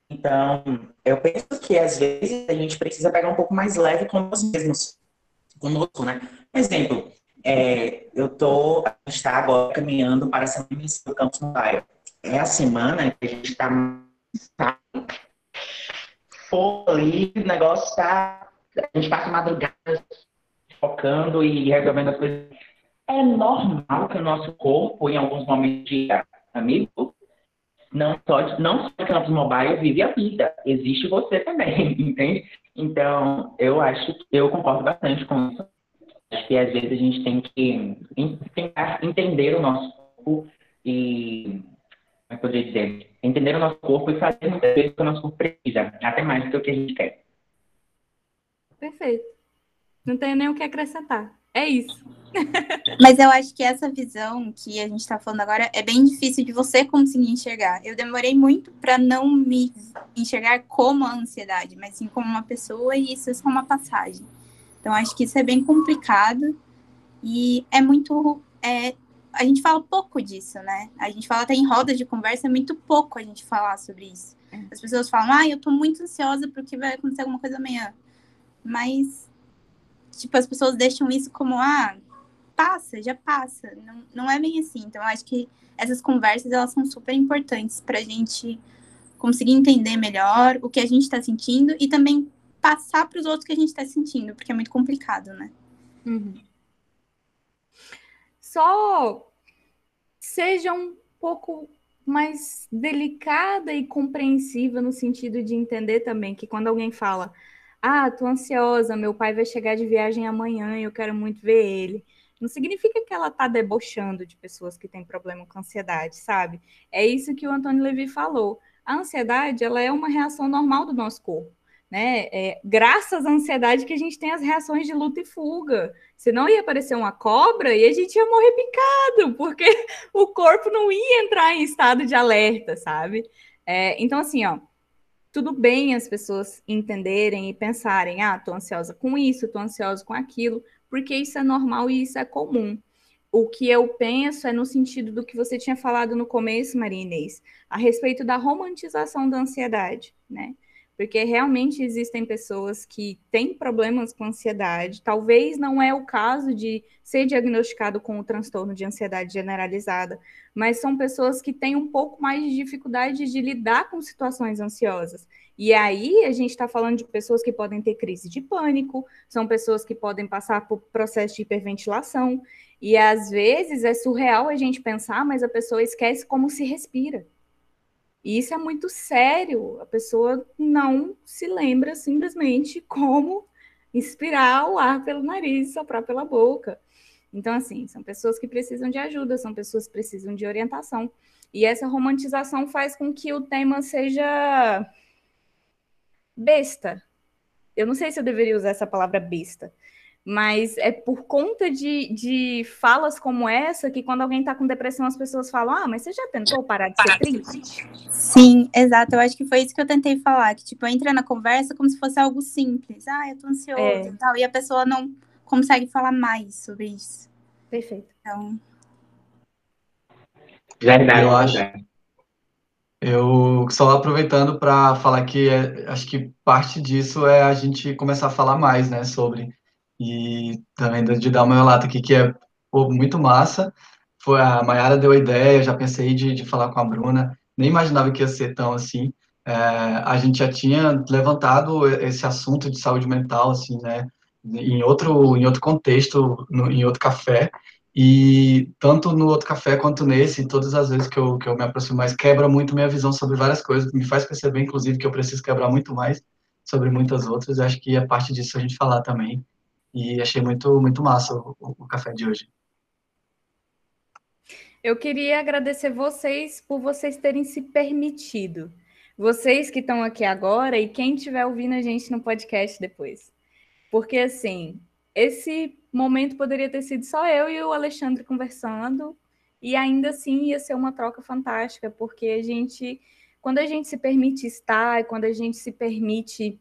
[0.09, 0.63] Então,
[1.05, 4.43] eu penso que às vezes a gente precisa pegar um pouco mais leve com nós
[4.43, 4.97] mesmos,
[5.57, 6.21] conosco, né?
[6.51, 7.11] Por exemplo,
[7.43, 11.83] é, eu tô, está agora caminhando para a Semana do Campus Mobile.
[12.23, 13.69] É a semana que a gente está
[14.57, 14.79] tá,
[16.87, 19.73] ali, o negócio está, a gente passa madrugada
[20.79, 22.49] focando e resolvendo as coisas
[23.11, 26.07] é normal que o nosso corpo, em alguns momentos de
[26.53, 27.13] amigo,
[27.91, 32.45] não só, não só Campus Mobile vive a vida, existe você também, entende?
[32.75, 35.67] Então, eu acho que eu concordo bastante com isso.
[36.31, 37.97] Acho que às vezes a gente tem que
[38.55, 40.47] tentar entender o nosso corpo
[40.85, 41.61] e,
[42.27, 43.11] como é que eu poderia dizer?
[43.21, 46.21] Entender o nosso corpo e fazer muitas vezes o que o nosso corpo precisa, até
[46.21, 47.23] mais do que o que a gente quer.
[48.79, 49.25] Perfeito.
[50.05, 51.37] Não tenho nem o que acrescentar.
[51.53, 52.03] É isso.
[53.01, 56.45] Mas eu acho que essa visão que a gente está falando agora é bem difícil
[56.45, 57.85] de você conseguir enxergar.
[57.85, 59.73] Eu demorei muito para não me
[60.15, 64.25] enxergar como a ansiedade, mas sim como uma pessoa e isso é só uma passagem.
[64.81, 66.59] Então acho que isso é bem complicado
[67.23, 68.41] e é muito.
[68.61, 68.95] É,
[69.31, 70.89] a gente fala pouco disso, né?
[70.99, 74.11] A gente fala até em rodas de conversa, é muito pouco a gente falar sobre
[74.11, 74.35] isso.
[74.69, 77.93] As pessoas falam, ah, eu tô muito ansiosa porque vai acontecer alguma coisa amanhã.
[78.61, 79.29] Mas
[80.17, 81.95] tipo, as pessoas deixam isso como, ah,
[82.55, 83.71] passa, já passa.
[83.85, 84.79] Não, não é bem assim.
[84.85, 88.59] Então, acho que essas conversas, elas são super importantes para a gente
[89.17, 92.27] conseguir entender melhor o que a gente está sentindo e também
[92.61, 95.51] passar para os outros que a gente está sentindo, porque é muito complicado, né?
[96.05, 96.33] Uhum.
[98.39, 99.27] Só
[100.19, 101.69] seja um pouco
[102.05, 107.33] mais delicada e compreensiva no sentido de entender também que quando alguém fala
[107.81, 111.65] ah, tô ansiosa, meu pai vai chegar de viagem amanhã e eu quero muito ver
[111.65, 112.05] ele.
[112.39, 116.61] Não significa que ela tá debochando de pessoas que têm problema com ansiedade, sabe?
[116.91, 118.59] É isso que o Antônio Levi falou.
[118.85, 121.51] A ansiedade, ela é uma reação normal do nosso corpo.
[121.91, 122.29] Né?
[122.31, 125.93] É, graças à ansiedade que a gente tem as reações de luta e fuga.
[126.15, 129.65] Senão ia aparecer uma cobra e a gente ia morrer picado, porque
[130.13, 133.29] o corpo não ia entrar em estado de alerta, sabe?
[133.65, 134.59] É, então, assim, ó,
[135.33, 140.13] tudo bem as pessoas entenderem e pensarem, ah, tô ansiosa com isso, tô ansiosa com
[140.13, 142.77] aquilo, porque isso é normal e isso é comum.
[143.29, 147.01] O que eu penso é no sentido do que você tinha falado no começo, Maria
[147.01, 150.53] Inês, a respeito da romantização da ansiedade, né?
[150.97, 155.01] Porque realmente existem pessoas que têm problemas com ansiedade.
[155.01, 160.19] Talvez não é o caso de ser diagnosticado com o transtorno de ansiedade generalizada,
[160.53, 165.27] mas são pessoas que têm um pouco mais de dificuldade de lidar com situações ansiosas.
[165.57, 169.47] E aí a gente está falando de pessoas que podem ter crise de pânico, são
[169.47, 172.41] pessoas que podem passar por processo de hiperventilação.
[172.81, 177.27] E às vezes é surreal a gente pensar, mas a pessoa esquece como se respira.
[178.23, 179.79] E isso é muito sério.
[179.81, 183.47] A pessoa não se lembra simplesmente como
[183.93, 186.79] inspirar o ar pelo nariz e soprar pela boca.
[187.33, 191.11] Então, assim, são pessoas que precisam de ajuda, são pessoas que precisam de orientação.
[191.53, 194.85] E essa romantização faz com que o tema seja
[196.35, 197.01] besta.
[197.75, 199.73] Eu não sei se eu deveria usar essa palavra besta,
[200.23, 205.05] mas é por conta de, de falas como essa que quando alguém está com depressão
[205.05, 207.89] as pessoas falam: Ah, mas você já tentou parar de ser triste?
[208.11, 209.15] Sim, exato.
[209.15, 210.53] Eu acho que foi isso que eu tentei falar.
[210.53, 213.07] Que tipo, entra na conversa como se fosse algo simples.
[213.07, 214.07] Ah, eu tô ansioso é.
[214.09, 214.37] e tal.
[214.37, 215.11] E a pessoa não
[215.43, 217.27] consegue falar mais sobre isso.
[217.69, 218.13] Perfeito.
[218.19, 218.59] Então.
[220.79, 221.57] Verdade, eu acho.
[223.01, 228.27] Eu só aproveitando para falar que é, acho que parte disso é a gente começar
[228.27, 229.51] a falar mais, né, sobre
[230.01, 232.33] e também de dar uma relata aqui, que é
[232.71, 233.71] pô, muito massa.
[234.23, 237.69] Foi a Mayara deu a ideia, já pensei de, de falar com a Bruna, nem
[237.69, 239.13] imaginava que ia ser tão assim.
[239.45, 244.07] É, a gente já tinha levantado esse assunto de saúde mental, assim, né,
[244.43, 247.51] em outro, em outro contexto, no, em outro café,
[247.95, 251.63] e tanto no outro café quanto nesse, todas as vezes que eu, que eu me
[251.63, 255.11] aproximo mais, quebra muito minha visão sobre várias coisas, me faz perceber, inclusive, que eu
[255.11, 256.21] preciso quebrar muito mais
[256.65, 259.45] sobre muitas outras, acho que é parte disso a gente falar também.
[259.93, 262.49] E achei muito, muito massa o, o café de hoje.
[264.83, 268.71] Eu queria agradecer vocês por vocês terem se permitido.
[269.17, 273.31] Vocês que estão aqui agora e quem estiver ouvindo a gente no podcast depois.
[273.91, 274.81] Porque, assim,
[275.13, 279.15] esse momento poderia ter sido só eu e o Alexandre conversando,
[279.61, 282.99] e ainda assim ia ser uma troca fantástica, porque a gente,
[283.39, 286.59] quando a gente se permite estar, quando a gente se permite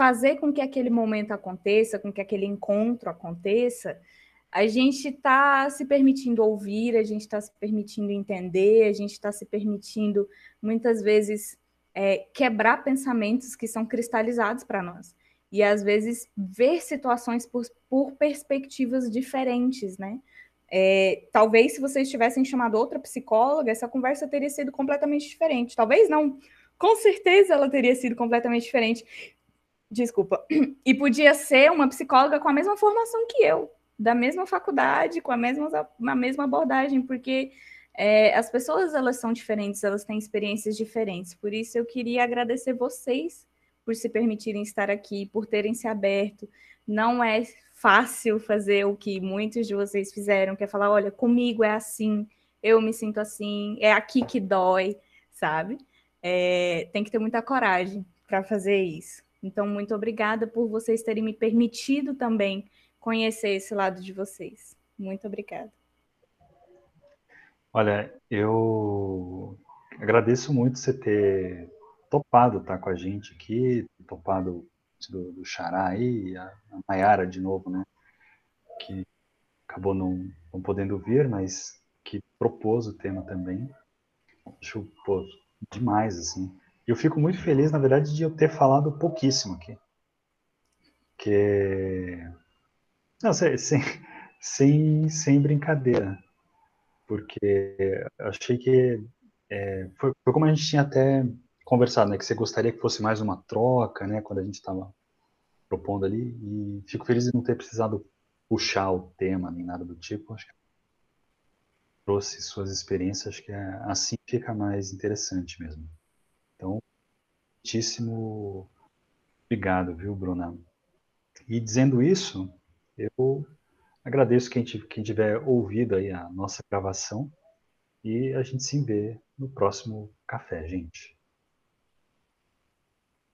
[0.00, 4.00] fazer com que aquele momento aconteça, com que aquele encontro aconteça,
[4.50, 9.30] a gente está se permitindo ouvir, a gente está se permitindo entender, a gente está
[9.30, 10.26] se permitindo,
[10.62, 11.58] muitas vezes,
[11.94, 15.14] é, quebrar pensamentos que são cristalizados para nós.
[15.52, 20.18] E, às vezes, ver situações por, por perspectivas diferentes, né?
[20.72, 25.76] É, talvez, se vocês tivessem chamado outra psicóloga, essa conversa teria sido completamente diferente.
[25.76, 26.38] Talvez não.
[26.78, 29.04] Com certeza ela teria sido completamente diferente.
[29.90, 30.44] Desculpa.
[30.84, 35.30] E podia ser uma psicóloga com a mesma formação que eu, da mesma faculdade, com
[35.30, 37.52] a mesma, a mesma abordagem, porque
[37.94, 41.34] é, as pessoas elas são diferentes, elas têm experiências diferentes.
[41.34, 43.46] Por isso eu queria agradecer vocês
[43.84, 46.48] por se permitirem estar aqui, por terem se aberto.
[46.86, 47.42] Não é
[47.74, 52.26] fácil fazer o que muitos de vocês fizeram, que é falar, olha, comigo é assim,
[52.62, 54.96] eu me sinto assim, é aqui que dói,
[55.32, 55.78] sabe?
[56.22, 59.22] É, tem que ter muita coragem para fazer isso.
[59.42, 64.76] Então, muito obrigada por vocês terem me permitido também conhecer esse lado de vocês.
[64.98, 65.72] Muito obrigada.
[67.72, 69.58] Olha, eu
[69.98, 71.70] agradeço muito você ter
[72.10, 74.68] topado estar com a gente aqui, topado
[75.08, 77.84] do, do Xará aí, a, a Mayara de novo, né?
[78.80, 79.06] Que
[79.66, 83.70] acabou não, não podendo vir, mas que propôs o tema também.
[84.60, 85.24] Acho, pô,
[85.72, 86.59] demais, assim
[86.90, 89.78] eu fico muito feliz, na verdade, de eu ter falado pouquíssimo aqui.
[91.16, 92.18] Que.
[93.22, 93.56] Não, sem,
[94.40, 96.18] sem, sem brincadeira.
[97.06, 99.00] Porque achei que.
[99.48, 101.24] É, foi, foi, como a gente tinha até
[101.64, 102.18] conversado, né?
[102.18, 104.20] Que você gostaria que fosse mais uma troca, né?
[104.20, 104.92] Quando a gente estava
[105.68, 106.36] propondo ali.
[106.42, 108.04] E fico feliz de não ter precisado
[108.48, 110.34] puxar o tema nem nada do tipo.
[110.34, 110.52] Acho que
[112.04, 115.88] trouxe suas experiências, acho que é, assim fica mais interessante mesmo.
[116.60, 116.78] Então,
[117.64, 118.70] muitíssimo
[119.46, 120.54] obrigado, viu, Bruna?
[121.48, 122.52] E dizendo isso,
[122.98, 123.46] eu
[124.04, 127.32] agradeço quem, quem tiver ouvido aí a nossa gravação
[128.04, 131.16] e a gente se vê no próximo café, gente.